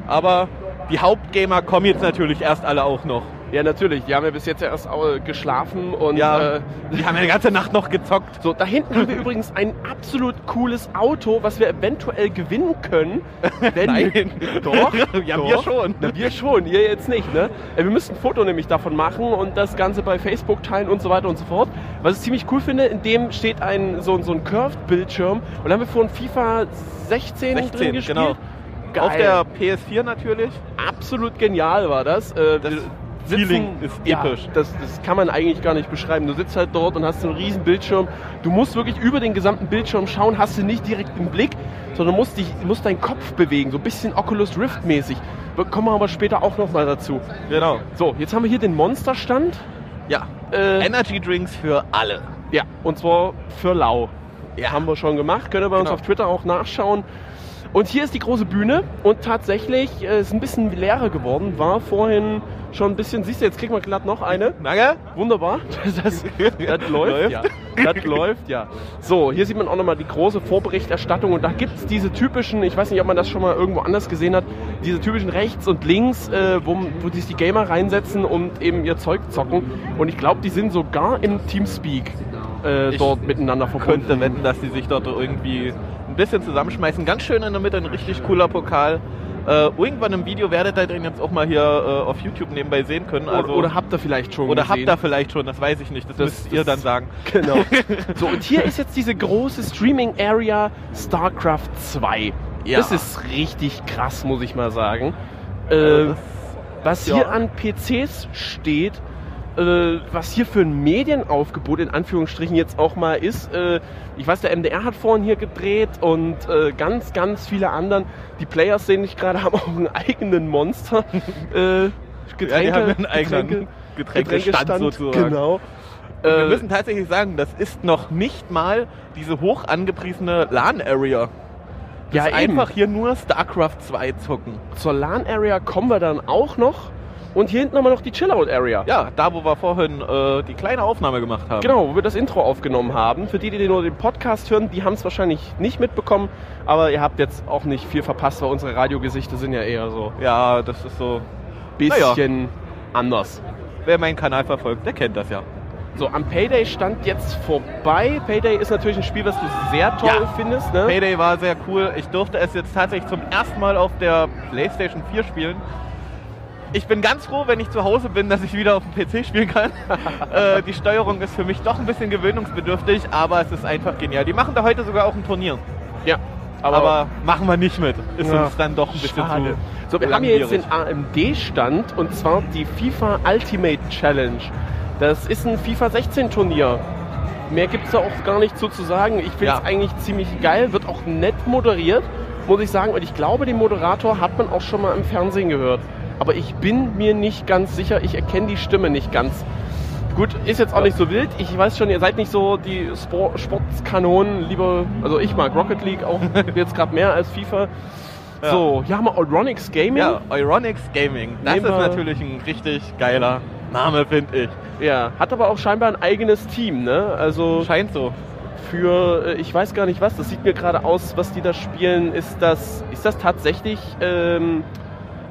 Aber 0.06 0.48
die 0.90 0.98
Hauptgamer 0.98 1.62
kommen 1.62 1.86
jetzt 1.86 2.02
natürlich 2.02 2.42
erst 2.42 2.64
alle 2.64 2.84
auch 2.84 3.04
noch. 3.04 3.22
Ja, 3.52 3.62
natürlich, 3.62 4.02
die 4.04 4.14
haben 4.14 4.24
ja 4.24 4.30
bis 4.30 4.46
jetzt 4.46 4.62
erst 4.62 4.86
äh, 4.86 5.20
geschlafen 5.20 5.92
und 5.92 6.16
Ja, 6.16 6.56
äh, 6.56 6.60
die 6.90 7.04
haben 7.04 7.16
ja 7.16 7.22
die 7.22 7.28
ganze 7.28 7.50
Nacht 7.50 7.72
noch 7.74 7.90
gezockt. 7.90 8.42
So, 8.42 8.54
da 8.54 8.64
hinten 8.64 8.94
haben 8.96 9.08
wir 9.08 9.16
übrigens 9.16 9.52
ein 9.54 9.74
absolut 9.88 10.34
cooles 10.46 10.88
Auto, 10.94 11.40
was 11.42 11.60
wir 11.60 11.68
eventuell 11.68 12.30
gewinnen 12.30 12.74
können. 12.80 13.20
Wenn 13.74 13.86
Nein. 13.86 14.30
Doch, 14.64 14.92
Ja, 15.26 15.36
doch. 15.36 15.48
wir 15.48 15.62
schon. 15.62 15.94
Na, 16.00 16.14
wir 16.14 16.30
schon, 16.30 16.64
ihr 16.66 16.80
jetzt 16.82 17.10
nicht, 17.10 17.32
ne? 17.34 17.50
Äh, 17.76 17.84
Wir 17.84 17.90
müssen 17.90 18.14
ein 18.14 18.18
Foto 18.22 18.42
nämlich 18.42 18.66
davon 18.68 18.96
machen 18.96 19.26
und 19.26 19.54
das 19.56 19.76
Ganze 19.76 20.02
bei 20.02 20.18
Facebook 20.18 20.62
teilen 20.62 20.88
und 20.88 21.02
so 21.02 21.10
weiter 21.10 21.28
und 21.28 21.36
so 21.38 21.44
fort. 21.44 21.68
Was 22.02 22.16
ich 22.16 22.22
ziemlich 22.22 22.46
cool 22.50 22.60
finde, 22.60 22.86
in 22.86 23.02
dem 23.02 23.32
steht 23.32 23.60
ein 23.60 24.00
so, 24.00 24.20
so 24.22 24.32
ein 24.32 24.44
Curved-Bildschirm 24.44 25.40
und 25.62 25.64
da 25.68 25.72
haben 25.74 25.80
wir 25.80 25.86
vorhin 25.86 26.10
FIFA 26.10 26.64
16, 27.08 27.54
drin 27.56 27.64
16, 27.68 27.92
gespielt. 27.92 28.16
genau. 28.16 28.34
Geil. 28.94 29.04
Auf 29.04 29.16
der 29.16 29.44
PS4 29.58 30.02
natürlich. 30.02 30.50
Absolut 30.88 31.38
genial 31.38 31.88
war 31.90 32.04
das. 32.04 32.32
Äh, 32.32 32.58
Das 32.60 32.74
wir 33.28 33.38
Feeling 33.38 33.76
ist 33.80 34.00
ja, 34.04 34.24
episch. 34.24 34.48
Das, 34.54 34.72
das 34.80 35.02
kann 35.02 35.16
man 35.16 35.30
eigentlich 35.30 35.62
gar 35.62 35.74
nicht 35.74 35.90
beschreiben. 35.90 36.26
Du 36.26 36.34
sitzt 36.34 36.56
halt 36.56 36.70
dort 36.72 36.96
und 36.96 37.04
hast 37.04 37.20
so 37.22 37.28
einen 37.28 37.36
riesen 37.36 37.62
Bildschirm. 37.64 38.08
Du 38.42 38.50
musst 38.50 38.74
wirklich 38.74 38.98
über 38.98 39.20
den 39.20 39.34
gesamten 39.34 39.66
Bildschirm 39.66 40.06
schauen, 40.06 40.38
hast 40.38 40.58
du 40.58 40.62
nicht 40.62 40.86
direkt 40.86 41.10
im 41.18 41.26
Blick, 41.26 41.50
sondern 41.94 42.16
musst, 42.16 42.36
dich, 42.38 42.46
musst 42.64 42.84
deinen 42.86 43.00
Kopf 43.00 43.32
bewegen, 43.34 43.70
so 43.70 43.78
ein 43.78 43.82
bisschen 43.82 44.12
Oculus 44.14 44.58
Rift 44.58 44.84
mäßig. 44.84 45.16
Wir 45.56 45.64
kommen 45.66 45.88
aber 45.88 46.08
später 46.08 46.42
auch 46.42 46.56
nochmal 46.58 46.86
dazu. 46.86 47.20
Genau. 47.50 47.78
So, 47.94 48.14
jetzt 48.18 48.32
haben 48.34 48.42
wir 48.42 48.50
hier 48.50 48.58
den 48.58 48.74
Monsterstand. 48.74 49.58
Ja. 50.08 50.26
Äh, 50.50 50.84
Energy 50.84 51.20
Drinks 51.20 51.54
für 51.56 51.84
alle. 51.92 52.22
ja, 52.50 52.62
und 52.82 52.98
zwar 52.98 53.34
für 53.60 53.72
Lau. 53.74 54.08
Ja. 54.56 54.72
Haben 54.72 54.86
wir 54.86 54.96
schon 54.96 55.16
gemacht, 55.16 55.50
könnt 55.50 55.64
ihr 55.64 55.70
bei 55.70 55.76
uns 55.76 55.84
Genau. 55.88 55.94
auf 55.94 56.02
Twitter 56.02 56.26
auch 56.26 56.44
nachschauen. 56.44 57.04
Und 57.72 57.88
hier 57.88 58.04
ist 58.04 58.12
die 58.12 58.18
große 58.18 58.44
Bühne 58.44 58.84
und 59.02 59.22
tatsächlich 59.22 59.90
äh, 60.02 60.20
ist 60.20 60.32
ein 60.32 60.40
bisschen 60.40 60.76
leerer 60.76 61.08
geworden. 61.08 61.54
War 61.56 61.80
vorhin 61.80 62.42
schon 62.72 62.92
ein 62.92 62.96
bisschen, 62.96 63.24
siehst 63.24 63.40
du, 63.40 63.46
jetzt 63.46 63.58
kriegen 63.58 63.72
wir 63.72 63.80
glatt 63.80 64.04
noch 64.04 64.20
eine. 64.20 64.52
Danke. 64.62 64.96
Wunderbar. 65.16 65.60
Das, 66.02 66.22
das 66.22 66.88
läuft, 66.90 67.30
ja. 67.30 67.42
Das 67.76 68.04
läuft, 68.04 68.48
ja. 68.48 68.68
So, 69.00 69.32
hier 69.32 69.46
sieht 69.46 69.56
man 69.56 69.68
auch 69.68 69.76
nochmal 69.76 69.96
die 69.96 70.06
große 70.06 70.40
Vorberichterstattung 70.40 71.32
und 71.32 71.42
da 71.42 71.50
gibt 71.50 71.74
es 71.76 71.86
diese 71.86 72.12
typischen, 72.12 72.62
ich 72.62 72.76
weiß 72.76 72.90
nicht, 72.90 73.00
ob 73.00 73.06
man 73.06 73.16
das 73.16 73.28
schon 73.28 73.42
mal 73.42 73.54
irgendwo 73.54 73.80
anders 73.80 74.08
gesehen 74.08 74.36
hat, 74.36 74.44
diese 74.84 75.00
typischen 75.00 75.28
rechts 75.28 75.66
und 75.66 75.84
links, 75.84 76.28
äh, 76.28 76.60
wo, 76.64 76.78
wo 77.00 77.08
sich 77.10 77.26
die 77.26 77.34
Gamer 77.34 77.68
reinsetzen 77.68 78.24
und 78.24 78.62
eben 78.62 78.84
ihr 78.84 78.96
Zeug 78.96 79.20
zocken. 79.30 79.70
Und 79.98 80.08
ich 80.08 80.16
glaube, 80.16 80.40
die 80.42 80.50
sind 80.50 80.72
sogar 80.72 81.22
im 81.22 81.44
Teamspeak 81.46 82.12
äh, 82.64 82.96
dort 82.96 83.26
miteinander 83.26 83.66
verbunden. 83.66 84.06
Könnte 84.06 84.20
wetten, 84.20 84.42
dass 84.42 84.60
die 84.60 84.68
sich 84.68 84.86
dort 84.86 85.06
irgendwie 85.06 85.72
ein 86.12 86.16
bisschen 86.16 86.42
zusammenschmeißen. 86.42 87.04
Ganz 87.04 87.22
schön 87.22 87.42
in 87.42 87.52
der 87.52 87.60
Mitte, 87.60 87.76
ein 87.78 87.86
richtig 87.86 88.22
cooler 88.24 88.48
Pokal. 88.48 89.00
Äh, 89.46 89.70
irgendwann 89.76 90.12
im 90.12 90.24
Video 90.24 90.52
werdet 90.52 90.76
ihr 90.78 90.86
den 90.86 91.02
jetzt 91.02 91.20
auch 91.20 91.32
mal 91.32 91.46
hier 91.46 91.60
äh, 91.62 92.08
auf 92.08 92.20
YouTube 92.20 92.52
nebenbei 92.52 92.84
sehen 92.84 93.08
können. 93.08 93.28
Also, 93.28 93.48
oder, 93.48 93.56
oder 93.56 93.74
habt 93.74 93.92
ihr 93.92 93.98
vielleicht 93.98 94.32
schon 94.34 94.48
oder 94.48 94.62
gesehen? 94.62 94.86
habt 94.88 94.88
ihr 94.88 94.96
vielleicht 94.98 95.32
schon, 95.32 95.46
das 95.46 95.60
weiß 95.60 95.80
ich 95.80 95.90
nicht. 95.90 96.08
Das, 96.08 96.16
Das- 96.16 96.26
müsst 96.30 96.52
ihr 96.52 96.58
das- 96.58 96.66
dann 96.66 96.78
sagen. 96.78 97.08
Genau. 97.32 97.56
So, 98.14 98.28
und 98.28 98.42
hier 98.44 98.62
ist 98.62 98.78
jetzt 98.78 98.96
diese 98.96 99.14
große 99.14 99.62
Streaming-Area 99.64 100.70
StarCraft 100.94 101.70
2. 101.76 102.32
Ja. 102.64 102.78
Das 102.78 102.92
ist 102.92 103.24
richtig 103.32 103.84
krass, 103.86 104.24
muss 104.24 104.42
ich 104.42 104.54
mal 104.54 104.70
sagen. 104.70 105.12
Äh, 105.68 105.76
das- 106.06 106.16
was 106.84 107.06
ja. 107.08 107.14
hier 107.16 107.28
an 107.30 107.48
PCs 107.50 108.28
steht, 108.32 109.00
äh, 109.56 109.98
was 110.12 110.32
hier 110.32 110.46
für 110.46 110.60
ein 110.60 110.82
Medienaufgebot 110.82 111.80
in 111.80 111.90
Anführungsstrichen 111.90 112.56
jetzt 112.56 112.78
auch 112.78 112.96
mal 112.96 113.14
ist. 113.14 113.52
Äh, 113.52 113.80
ich 114.16 114.26
weiß, 114.26 114.40
der 114.42 114.56
MDR 114.56 114.84
hat 114.84 114.94
vorhin 114.94 115.24
hier 115.24 115.36
gedreht 115.36 115.88
und 116.00 116.36
äh, 116.48 116.72
ganz, 116.72 117.12
ganz 117.12 117.48
viele 117.48 117.70
anderen. 117.70 118.04
Die 118.40 118.46
Players 118.46 118.86
sehen 118.86 119.04
ich 119.04 119.16
gerade, 119.16 119.42
haben 119.44 119.54
auch 119.54 119.68
einen 119.68 119.88
eigenen 119.88 120.48
Monster. 120.48 121.04
äh, 121.54 121.90
Getränke, 122.38 122.68
ja, 122.68 122.74
einen 122.76 123.06
eigenen 123.06 123.48
Getränke, 123.48 123.68
Getränkestand 123.96 124.68
Getränkestand, 124.68 124.78
sozusagen. 124.80 125.24
Genau. 125.30 125.60
Wir 126.22 126.30
Äh, 126.38 126.48
müssen 126.48 126.68
tatsächlich 126.68 127.08
sagen, 127.08 127.36
das 127.36 127.48
ist 127.58 127.82
noch 127.84 128.10
nicht 128.10 128.50
mal 128.50 128.86
diese 129.16 129.40
hoch 129.40 129.64
angepriesene 129.64 130.46
LAN-Area. 130.50 131.28
ja, 132.12 132.26
ist 132.26 132.28
eben. 132.28 132.36
einfach 132.58 132.70
hier 132.70 132.86
nur 132.86 133.16
StarCraft 133.16 133.80
2 133.80 134.12
zocken. 134.12 134.54
Zur 134.76 134.92
LAN-Area 134.92 135.58
kommen 135.60 135.88
wir 135.88 135.98
dann 135.98 136.20
auch 136.26 136.56
noch. 136.56 136.90
Und 137.34 137.48
hier 137.50 137.60
hinten 137.60 137.76
haben 137.76 137.84
wir 137.84 137.90
noch 137.90 138.02
die 138.02 138.10
Chillout-Area. 138.10 138.84
Ja, 138.86 139.08
da 139.16 139.32
wo 139.32 139.42
wir 139.44 139.56
vorhin 139.56 140.00
äh, 140.02 140.42
die 140.42 140.54
kleine 140.54 140.82
Aufnahme 140.82 141.20
gemacht 141.20 141.46
haben. 141.48 141.60
Genau, 141.62 141.88
wo 141.88 141.94
wir 141.94 142.02
das 142.02 142.14
Intro 142.14 142.42
aufgenommen 142.42 142.92
haben. 142.92 143.26
Für 143.28 143.38
die, 143.38 143.50
die 143.50 143.68
nur 143.68 143.82
den 143.82 143.94
Podcast 143.94 144.50
hören, 144.50 144.70
die 144.70 144.82
haben 144.84 144.94
es 144.94 145.04
wahrscheinlich 145.04 145.40
nicht 145.58 145.80
mitbekommen. 145.80 146.28
Aber 146.66 146.90
ihr 146.90 147.00
habt 147.00 147.18
jetzt 147.18 147.42
auch 147.48 147.64
nicht 147.64 147.84
viel 147.86 148.02
verpasst, 148.02 148.42
weil 148.42 148.50
unsere 148.50 148.76
Radiogesichter 148.76 149.36
sind 149.36 149.52
ja 149.54 149.62
eher 149.62 149.90
so 149.90 150.12
Ja, 150.20 150.60
das 150.62 150.84
ist 150.84 150.98
so. 150.98 151.20
bisschen 151.78 152.48
anders. 152.92 153.40
Wer 153.84 153.98
meinen 153.98 154.16
Kanal 154.16 154.44
verfolgt, 154.44 154.84
der 154.86 154.92
kennt 154.92 155.16
das 155.16 155.28
ja. 155.30 155.42
So, 155.96 156.08
am 156.08 156.24
Payday 156.24 156.64
stand 156.64 157.04
jetzt 157.04 157.34
vorbei. 157.44 158.20
Payday 158.26 158.56
ist 158.56 158.70
natürlich 158.70 158.96
ein 158.96 159.02
Spiel, 159.02 159.24
was 159.26 159.38
du 159.38 159.46
sehr 159.70 159.94
toll 159.98 160.08
Ja. 160.22 160.26
findest. 160.36 160.72
Ne? 160.72 160.84
Payday 160.86 161.18
war 161.18 161.36
sehr 161.38 161.54
cool. 161.68 161.92
Ich 161.96 162.06
durfte 162.08 162.38
es 162.38 162.54
jetzt 162.54 162.74
tatsächlich 162.74 163.08
zum 163.10 163.20
ersten 163.30 163.58
Mal 163.60 163.76
auf 163.76 163.90
der 164.00 164.28
PlayStation 164.50 165.02
4 165.12 165.22
spielen. 165.24 165.56
Ich 166.74 166.86
bin 166.86 167.02
ganz 167.02 167.26
froh, 167.26 167.44
wenn 167.46 167.60
ich 167.60 167.68
zu 167.70 167.84
Hause 167.84 168.08
bin, 168.08 168.30
dass 168.30 168.42
ich 168.42 168.54
wieder 168.54 168.76
auf 168.76 168.82
dem 168.82 168.94
PC 169.08 169.26
spielen 169.26 169.48
kann. 169.48 169.70
äh, 170.32 170.62
die 170.62 170.72
Steuerung 170.72 171.20
ist 171.20 171.34
für 171.34 171.44
mich 171.44 171.60
doch 171.60 171.78
ein 171.78 171.84
bisschen 171.84 172.08
gewöhnungsbedürftig, 172.08 173.02
aber 173.10 173.42
es 173.42 173.52
ist 173.52 173.64
einfach 173.64 173.98
genial. 173.98 174.24
Die 174.24 174.32
machen 174.32 174.54
da 174.54 174.62
heute 174.62 174.82
sogar 174.84 175.04
auch 175.06 175.14
ein 175.14 175.24
Turnier. 175.26 175.58
Ja, 176.06 176.16
Aber, 176.62 177.08
machen 177.24 177.46
wir 177.46 177.56
nicht 177.58 177.78
mit. 177.78 177.96
Ist 178.16 178.32
Ja. 178.32 178.44
uns 178.44 178.56
dann 178.56 178.74
doch 178.74 178.88
ein 178.88 179.00
bisschen 179.00 179.16
Schade. 179.26 179.54
zu 179.88 179.98
So, 179.98 180.00
wir 180.00 180.14
haben 180.14 180.24
hier 180.24 180.38
jetzt 180.38 180.50
den. 180.52 180.64
AMD-Stand 180.70 181.96
und 181.98 182.14
zwar 182.14 182.42
die 182.54 182.64
FIFA 182.64 183.18
Ultimate 183.30 183.78
Challenge. 183.90 184.38
Das 184.98 185.26
ist 185.26 185.46
ein 185.46 185.58
FIFA 185.58 185.90
16 185.90 186.30
Turnier. 186.30 186.78
Mehr 187.50 187.66
gibt 187.66 187.84
es 187.84 187.90
da 187.90 187.98
auch 187.98 188.24
gar 188.24 188.38
nicht 188.38 188.56
so 188.58 188.68
zu 188.68 188.82
sagen. 188.82 189.18
Ich 189.18 189.32
finde 189.32 189.52
es 189.52 189.58
Ja. 189.58 189.62
eigentlich 189.64 189.94
ziemlich 189.98 190.28
geil, 190.40 190.72
wird 190.72 190.88
auch 190.88 191.04
nett 191.04 191.34
moderiert, 191.46 192.02
muss 192.48 192.62
ich 192.62 192.70
sagen. 192.70 192.92
Und 192.94 193.02
ich 193.04 193.12
glaube, 193.14 193.44
den 193.44 193.58
Moderator 193.58 194.20
hat 194.20 194.38
man 194.38 194.48
auch 194.50 194.62
schon 194.62 194.80
mal 194.80 194.96
im 194.96 195.04
Fernsehen 195.04 195.50
gehört. 195.50 195.80
Aber 196.22 196.36
ich 196.36 196.54
bin 196.54 196.96
mir 196.96 197.14
nicht 197.14 197.48
ganz 197.48 197.74
sicher, 197.74 198.04
ich 198.04 198.14
erkenne 198.14 198.46
die 198.46 198.56
Stimme 198.56 198.90
nicht 198.90 199.10
ganz. 199.10 199.44
Gut, 200.14 200.28
ist 200.46 200.60
jetzt 200.60 200.72
auch 200.72 200.84
nicht 200.84 200.96
so 200.96 201.10
wild. 201.10 201.28
Ich 201.38 201.58
weiß 201.58 201.76
schon, 201.76 201.90
ihr 201.90 201.98
seid 201.98 202.16
nicht 202.16 202.30
so 202.30 202.56
die 202.56 202.92
Sport 202.94 203.40
Sportskanonen, 203.40 204.48
lieber, 204.48 204.86
also 205.02 205.18
ich 205.18 205.34
mag 205.34 205.52
Rocket 205.52 205.84
League 205.84 206.04
auch 206.04 206.20
jetzt 206.54 206.76
gerade 206.76 206.94
mehr 206.94 207.12
als 207.12 207.28
FIFA. 207.30 207.66
So, 208.40 208.84
hier 208.86 208.96
haben 208.96 209.06
wir 209.06 209.18
Euronics 209.18 209.72
Gaming. 209.72 209.96
Ja, 209.96 210.20
Euronics 210.30 210.82
Gaming. 210.94 211.38
Das 211.42 211.54
Nehmen 211.56 211.66
ist 211.66 211.78
natürlich 211.78 212.20
ein 212.20 212.40
richtig 212.46 212.82
geiler 212.98 213.40
Name, 213.72 214.06
finde 214.06 214.44
ich. 214.44 214.50
Ja, 214.80 215.10
hat 215.18 215.32
aber 215.32 215.50
auch 215.50 215.58
scheinbar 215.58 215.88
ein 215.88 216.00
eigenes 216.00 216.46
Team, 216.46 216.84
ne? 216.84 217.16
Also 217.18 217.64
Scheint 217.64 217.92
so. 217.92 218.12
für, 218.70 219.26
äh, 219.26 219.40
ich 219.40 219.52
weiß 219.52 219.74
gar 219.74 219.86
nicht 219.86 220.00
was, 220.00 220.16
das 220.16 220.30
sieht 220.30 220.44
mir 220.44 220.52
gerade 220.54 220.84
aus, 220.84 221.16
was 221.16 221.32
die 221.32 221.40
da 221.40 221.52
spielen. 221.52 222.14
Ist 222.14 222.36
das, 222.38 222.84
ist 222.92 223.04
das 223.04 223.18
tatsächlich, 223.18 223.80
ähm, 224.00 224.62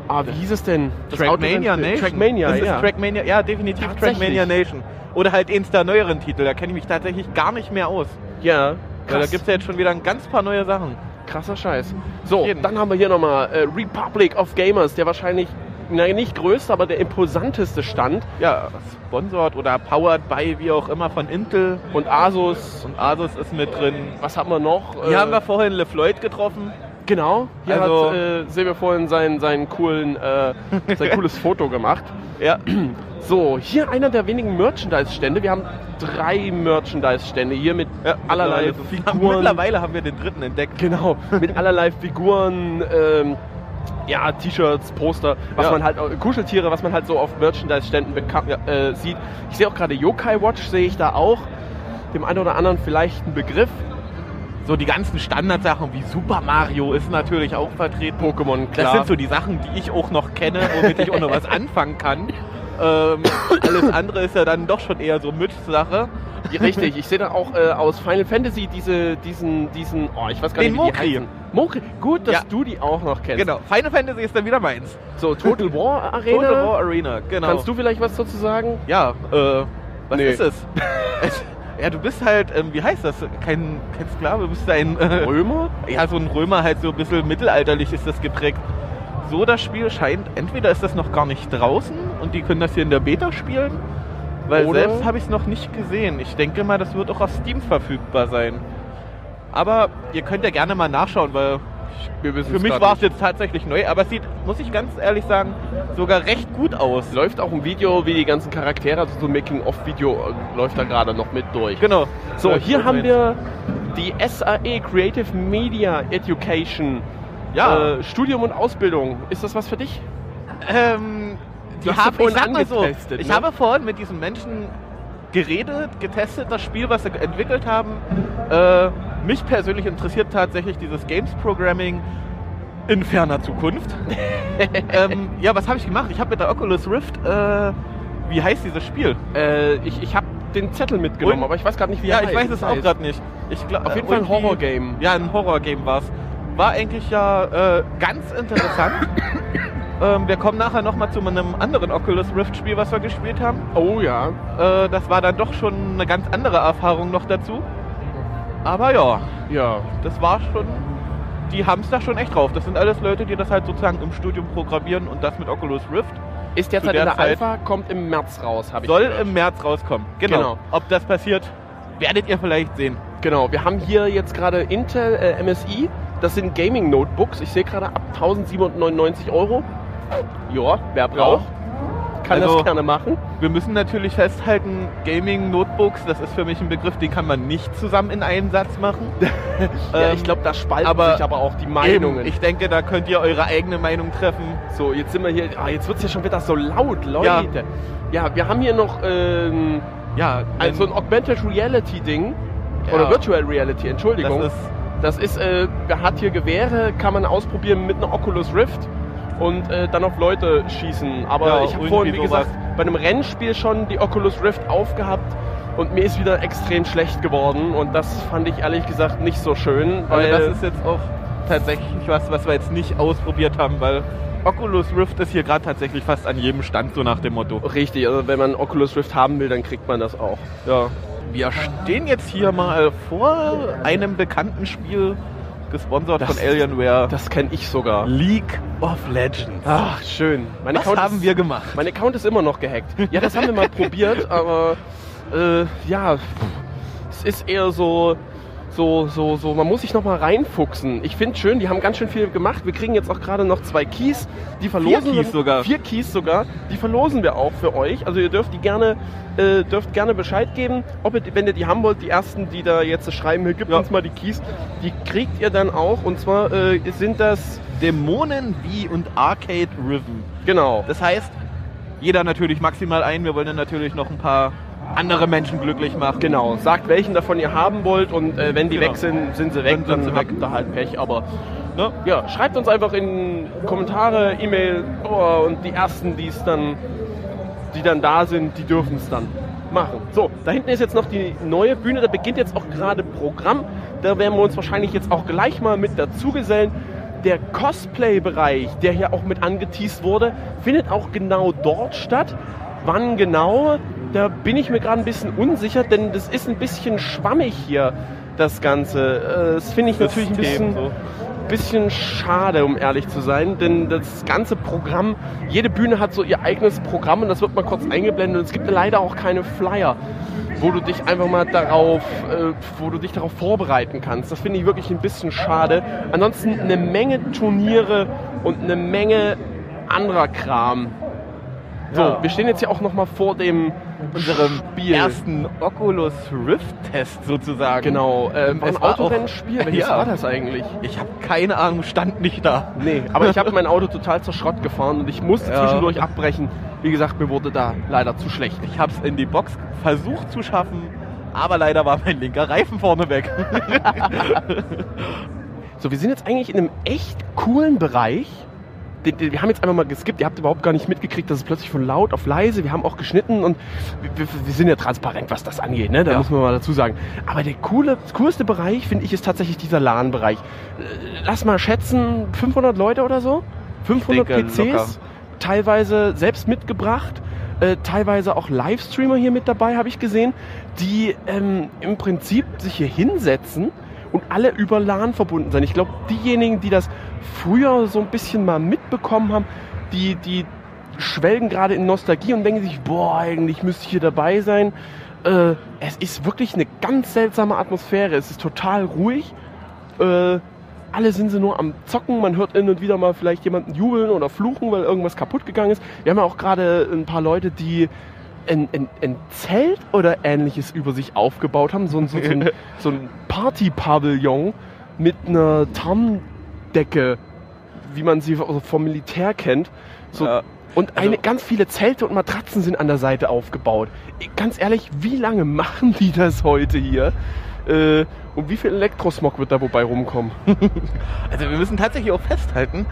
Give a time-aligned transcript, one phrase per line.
[0.07, 0.91] ah, wie hieß es denn?
[1.09, 1.99] Das Trackmania Nation.
[1.99, 2.79] Trackmania, ja.
[2.79, 3.87] Trackmania, ja, definitiv.
[3.99, 4.83] Trackmania Nation.
[5.13, 8.07] Oder halt eins der neueren Titel, da kenne ich mich tatsächlich gar nicht mehr aus.
[8.41, 8.75] ja, Weil
[9.07, 9.31] da krass.
[9.31, 10.95] gibt es ja jetzt schon wieder ein ganz paar neue Sachen.
[11.27, 11.93] Krasser Scheiß.
[12.25, 12.61] So, Jeden.
[12.61, 15.47] dann haben wir hier nochmal äh, Republic of Gamers, der wahrscheinlich,
[15.89, 18.23] nein, nicht größte, aber der imposanteste Stand.
[18.39, 18.67] Ja,
[19.07, 21.79] sponsored oder powered by, wie auch immer, von Intel.
[21.93, 23.95] Und Asus, Und Asus ist mit drin.
[24.21, 24.95] was haben wir noch?
[25.05, 26.71] Hier Äh, haben wir vorhin LeFloid getroffen.
[27.11, 30.53] Genau, hier Also- hat, äh, wir vorhin seinen, seinen coolen, äh,
[30.95, 32.05] sein cooles Foto gemacht.
[32.39, 32.57] Ja,
[33.19, 35.43] So, hier einer der wenigen Merchandise-Stände.
[35.43, 35.63] Wir haben
[35.99, 39.35] drei Merchandise-Stände hier mit ja allerlei haben- Figuren.
[39.39, 40.77] Mittlerweile haben wir den dritten entdeckt.
[40.79, 43.35] Genau, mit allerlei Figuren, ähm,
[44.07, 45.71] ja, T-Shirts, Poster, was Ja.
[45.73, 48.13] man halt, äh, Kuscheltiere, was man halt so auf Merchandise-Ständen
[48.67, 49.17] äh, sieht.
[49.51, 51.39] Ich sehe auch gerade Yokai Watch, sehe ich da auch.
[52.13, 53.69] Dem einen oder anderen vielleicht ein Begriff.
[54.67, 58.17] So die ganzen Standardsachen wie Super Mario ist natürlich auch vertreten.
[58.23, 58.93] Pokémon, Das klar.
[58.93, 61.97] sind so die Sachen, die ich auch noch kenne, womit ich auch noch was anfangen
[61.97, 62.27] kann.
[62.81, 63.23] Ähm,
[63.61, 66.09] alles andere ist ja dann doch schon eher so Mischsache.
[66.51, 70.41] Ja, Richtig, ich sehe da auch äh, aus Final Fantasy diese, diesen, diesen, oh, ich
[70.41, 71.07] weiß gar Den nicht, wie Mokri.
[71.09, 71.27] die heißen.
[71.53, 71.81] Mokri.
[72.01, 72.41] Gut, dass Ja.
[72.49, 73.39] du die auch noch kennst.
[73.45, 74.97] Genau, Final Fantasy ist dann wieder meins.
[75.17, 76.47] So, Total War Arena.
[76.47, 77.47] Total War Arena, genau.
[77.47, 78.79] Kannst du vielleicht was dazu sagen?
[78.87, 79.63] Ja, äh,
[80.09, 80.29] was Nee.
[80.29, 80.53] ist es?
[81.81, 83.15] Ja, du bist halt, ähm, wie heißt das?
[83.43, 85.71] Kein, kein Sklave, du bist ein, äh, Römer?
[85.87, 88.59] ja, so ein Römer, halt so ein bisschen mittelalterlich ist das geprägt.
[89.31, 92.75] So, das Spiel scheint, entweder ist das noch gar nicht draußen und die können das
[92.75, 93.71] hier in der Beta spielen,
[94.47, 96.19] weil Oder- selbst habe ich es noch nicht gesehen.
[96.19, 98.59] Ich denke mal, das wird auch auf Steam verfügbar sein.
[99.51, 101.59] Aber ihr könnt ja gerne mal nachschauen, weil
[102.21, 104.91] Wir wissen für mich war es jetzt tatsächlich neu, aber es sieht, muss ich ganz
[105.01, 105.55] ehrlich sagen,
[105.95, 107.11] sogar recht gut aus.
[107.13, 110.83] Läuft auch ein Video, wie die ganzen Charaktere, also so ein Making-of-Video äh, läuft da
[110.83, 111.79] gerade noch mit durch.
[111.79, 112.05] Genau.
[112.37, 113.05] So, Läuft hier gut haben mit.
[113.05, 113.35] wir
[113.97, 117.01] die SAE Creative Media Education.
[117.53, 117.95] Ja.
[117.97, 119.17] Äh, Studium und Ausbildung.
[119.29, 120.01] Ist das was für dich?
[120.69, 121.37] Ähm,
[121.83, 123.35] die Du hast haben, ja ich vorhin sag mal so, angetestet, ich ne?
[123.35, 124.67] habe vorhin mit diesen Menschen
[125.31, 127.91] geredet, getestet, das Spiel, was sie entwickelt haben.
[128.49, 128.89] Äh,
[129.25, 132.01] mich persönlich interessiert tatsächlich dieses Games Programming
[132.87, 133.95] in ferner Zukunft.
[134.93, 136.07] ähm, ja, was habe ich gemacht?
[136.09, 137.71] Ich habe mit der Oculus Rift, äh,
[138.29, 139.15] wie heißt dieses Spiel?
[139.35, 142.17] Äh, ich ich habe den Zettel mitgenommen, Und- aber ich weiß gerade nicht, wie ja,
[142.17, 142.49] er ich heißt.
[142.49, 143.21] weiß es auch gerade nicht.
[143.49, 144.95] Ich glaub, Auf jeden Fall ein Horror-Game.
[144.99, 146.11] Ja, ein Horror-Game war es.
[146.57, 148.93] War eigentlich ja äh, ganz interessant.
[150.01, 153.59] ähm, wir kommen nachher nochmal zu einem anderen Oculus Rift-Spiel, was wir gespielt haben.
[153.75, 154.27] Oh ja.
[154.57, 157.61] Äh, das war dann doch schon eine ganz andere Erfahrung noch dazu.
[158.63, 159.77] Aber ja, Ja.
[160.03, 160.65] das war schon
[161.51, 162.51] die haben es da schon echt drauf.
[162.53, 165.81] Das sind alles Leute, die das halt sozusagen im Studium programmieren und das mit Oculus
[165.91, 166.09] Rift.
[166.55, 169.03] Ist derzeit Zu der in der Zeit- Alpha, kommt im März raus, habe ich Soll
[169.03, 169.21] gehört.
[169.21, 170.05] im März rauskommen.
[170.19, 170.37] Genau.
[170.37, 170.57] Genau.
[170.71, 171.49] Ob das passiert,
[171.99, 172.97] werdet ihr vielleicht sehen.
[173.21, 175.89] Genau, wir haben hier jetzt gerade Intel äh, MSI.
[176.21, 177.39] Das sind Gaming Notebooks.
[177.41, 179.63] Ich sehe gerade ab 1799 Euro.
[180.53, 181.45] Ja, wer braucht,
[182.23, 183.17] kann Also- das gerne machen.
[183.39, 187.75] Wir müssen natürlich festhalten, Gaming-Notebooks, das ist für mich ein Begriff, den kann man nicht
[187.77, 189.07] zusammen in einen Satz machen.
[189.19, 189.29] ja,
[189.93, 192.19] Ähm, ich glaube, da spalten aber sich aber auch die Meinungen.
[192.19, 194.43] Eben, ich denke, da könnt ihr eure eigene Meinung treffen.
[194.77, 195.49] so, jetzt sind wir hier.
[195.57, 197.63] Ah, jetzt wird es hier schon wieder so laut, Leute.
[198.11, 199.81] Ja, wir haben hier noch ähm,
[200.15, 202.33] Ja, also ein Augmented Reality Ding.
[202.87, 202.93] Ja.
[202.95, 204.39] Oder Virtual Reality, Entschuldigung.
[204.41, 204.59] das ist
[205.01, 205.67] Das ist, äh,
[206.01, 208.79] hat hier Gewehre, kann man ausprobieren mit einer Oculus Rift
[209.41, 211.25] und äh, dann auf Leute schießen.
[211.25, 212.45] Aber Ja, ich habe vorhin, wie sowas.
[212.45, 215.35] gesagt, bei einem Rennspiel schon die Oculus Rift aufgehabt
[215.77, 219.55] und mir ist wieder extrem schlecht geworden und das fand ich ehrlich gesagt nicht so
[219.55, 220.03] schön.
[220.07, 220.99] Weil Weil das ist jetzt auch
[221.49, 224.03] tatsächlich was, was wir jetzt nicht ausprobiert haben, weil
[224.43, 227.57] Oculus Rift ist hier gerade tatsächlich fast an jedem Stand, so nach dem Motto.
[227.57, 230.37] richtig, also wenn man Oculus Rift haben will, dann kriegt man das auch.
[230.65, 230.87] Ja.
[231.31, 235.15] Wir stehen jetzt hier mal vor einem bekannten Spiel,
[235.71, 237.07] gesponsert Das- von Alienware.
[237.09, 238.07] Das kenne ich sogar.
[238.07, 239.65] League of Legends.
[239.65, 240.47] Ach, schön.
[240.63, 241.69] Mein Was Account haben ist, wir gemacht?
[241.75, 242.93] Mein Account ist immer noch gehackt.
[243.11, 244.77] Ja, das haben wir mal probiert, aber
[245.33, 246.17] äh, ja,
[247.09, 248.15] es ist eher so,
[248.81, 251.03] so, so, so, man muss sich noch mal reinfuchsen.
[251.03, 252.65] Ich finde schön, die haben ganz schön viel gemacht.
[252.65, 254.27] Wir kriegen jetzt auch gerade noch zwei Keys,
[254.59, 255.63] die verlosen Keys wir, sogar.
[255.63, 258.07] Vier Keys sogar, die verlosen wir auch für euch.
[258.07, 258.97] Also ihr dürft die gerne,
[259.37, 262.63] äh, dürft gerne Bescheid geben, ob ihr, wenn ihr die haben wollt, die ersten, die
[262.63, 263.77] da jetzt schreiben, hier, gibt Ja.
[263.77, 264.41] uns mal die Keys,
[264.81, 266.03] die kriegt ihr dann auch.
[266.03, 270.23] Und zwar äh, sind das, Dämonen wie und Arcade Rhythm.
[270.45, 271.31] genau, Das heißt,
[271.99, 273.23] jeder natürlich maximal ein.
[273.23, 274.53] Wir wollen dann natürlich noch ein paar
[275.01, 276.19] andere Menschen glücklich machen.
[276.19, 278.91] Genau, sagt welchen davon ihr haben wollt und äh, wenn die Genau.
[278.91, 280.27] weg sind, sind sie weg, Dann dann, sind sie weg.
[280.39, 280.99] ihr halt Pech.
[280.99, 281.23] Aber
[281.75, 286.75] ne, ja, schreibt uns einfach in Kommentare, E-Mail oh, und die ersten, die es dann,
[287.73, 289.27] die dann da sind, die dürfen es dann
[289.73, 290.01] machen.
[290.11, 293.63] So, da hinten ist jetzt noch die neue Bühne, da beginnt jetzt auch gerade Programm.
[294.03, 296.71] Da werden wir uns wahrscheinlich jetzt auch gleich mal mit dazu gesellen.
[297.23, 302.35] Der Cosplay-Bereich, der hier auch mit angeteased wurde, findet auch genau dort statt.
[302.85, 303.77] Wann genau,
[304.13, 307.93] da bin ich mir gerade ein bisschen unsicher, denn das ist ein bisschen schwammig hier,
[308.37, 309.17] das Ganze.
[309.17, 310.91] Äh, Das finde ich natürlich ein bisschen, so.
[311.47, 315.15] bisschen schade, um ehrlich zu sein, denn das ganze Programm,
[315.49, 318.51] jede Bühne hat so ihr eigenes Programm und das wird mal kurz eingeblendet und es
[318.51, 319.95] gibt leider auch keine Flyer,
[320.59, 324.31] wo du dich einfach mal darauf, äh, wo du dich darauf vorbereiten kannst.
[324.31, 325.83] Das finde ich wirklich ein bisschen schade.
[326.11, 328.07] Ansonsten eine Menge Turniere
[328.43, 329.37] und eine Menge
[329.89, 330.87] anderer Kram.
[331.93, 332.17] So, Ja.
[332.23, 333.71] wir stehen jetzt ja auch noch mal vor dem
[334.13, 334.93] Unserem Spiel.
[334.93, 336.13] ersten Oculus
[336.45, 337.83] Rift-Test sozusagen.
[337.83, 339.65] Genau, äh, ein Es war auch- Autorennspiel.
[339.65, 339.97] Welches Ja.
[339.97, 340.63] war das eigentlich?
[340.81, 342.73] Ich habe keine Ahnung, stand nicht da.
[342.79, 345.61] Nee, aber ich habe mein Auto total zur Schrott gefahren und ich musste Ja.
[345.61, 346.49] zwischendurch abbrechen.
[346.81, 348.57] Wie gesagt, mir wurde da leider zu schlecht.
[348.63, 349.51] Ich habe es in die Box
[349.83, 350.83] versucht zu schaffen,
[351.33, 353.29] aber leider war mein linker Reifen vorne weg.
[355.77, 358.27] So, wir sind jetzt eigentlich in einem echt coolen Bereich.
[359.03, 360.19] Wir haben jetzt einfach mal geskippt.
[360.21, 362.63] Ihr habt überhaupt gar nicht mitgekriegt, dass es plötzlich von laut auf leise.
[362.63, 363.57] Wir haben auch geschnitten und
[364.01, 365.91] wir, wir, wir sind ja transparent, was das angeht.
[365.91, 366.03] Ne?
[366.03, 366.17] Da Ja.
[366.19, 366.95] muss man mal dazu sagen.
[367.25, 370.37] Aber der coole, coolste Bereich, finde ich, ist tatsächlich dieser LAN-Bereich.
[370.37, 370.83] Äh,
[371.25, 373.43] Lass mal schätzen, 500 Leute oder so?
[373.85, 374.85] 500 denke, PCs, locker.
[375.39, 377.21] teilweise selbst mitgebracht.
[377.59, 380.33] Äh, teilweise auch Livestreamer hier mit dabei, habe ich gesehen,
[380.79, 383.71] die ähm, im Prinzip sich hier hinsetzen
[384.11, 385.63] und alle über LAN verbunden sind.
[385.63, 386.89] Ich glaube, diejenigen, die das
[387.21, 389.45] früher so ein bisschen mal mitbekommen haben,
[389.91, 390.45] die, die
[390.97, 394.73] schwelgen gerade in Nostalgie und denken sich, boah, eigentlich müsste ich hier dabei sein.
[395.23, 398.15] Äh, es ist wirklich eine ganz seltsame Atmosphäre.
[398.15, 399.33] Es ist total ruhig.
[399.99, 400.39] Äh,
[400.91, 402.21] alle sind sie nur am Zocken.
[402.21, 405.71] Man hört hin und wieder mal vielleicht jemanden jubeln oder fluchen, weil irgendwas kaputt gegangen
[405.71, 405.81] ist.
[406.03, 407.89] Wir haben ja auch gerade ein paar Leute, die
[408.47, 411.87] ein, ein, ein Zelt oder ähnliches über sich aufgebaut haben.
[411.87, 414.53] So ein, so, so ein, so ein Party-Pavillon
[414.97, 415.71] mit einer
[416.71, 417.17] Tarndecke,
[417.93, 419.69] wie man sie also vom Militär kennt.
[420.11, 420.41] So, Ja,
[420.75, 423.89] und also- eine, ganz viele Zelte und Matratzen sind an der Seite aufgebaut.
[424.35, 427.13] Ganz ehrlich, wie lange machen die das heute hier?
[427.67, 428.05] Äh,
[428.35, 430.31] und wie viel Elektrosmog wird da wobei rumkommen?
[431.31, 432.85] Also wir müssen tatsächlich auch festhalten,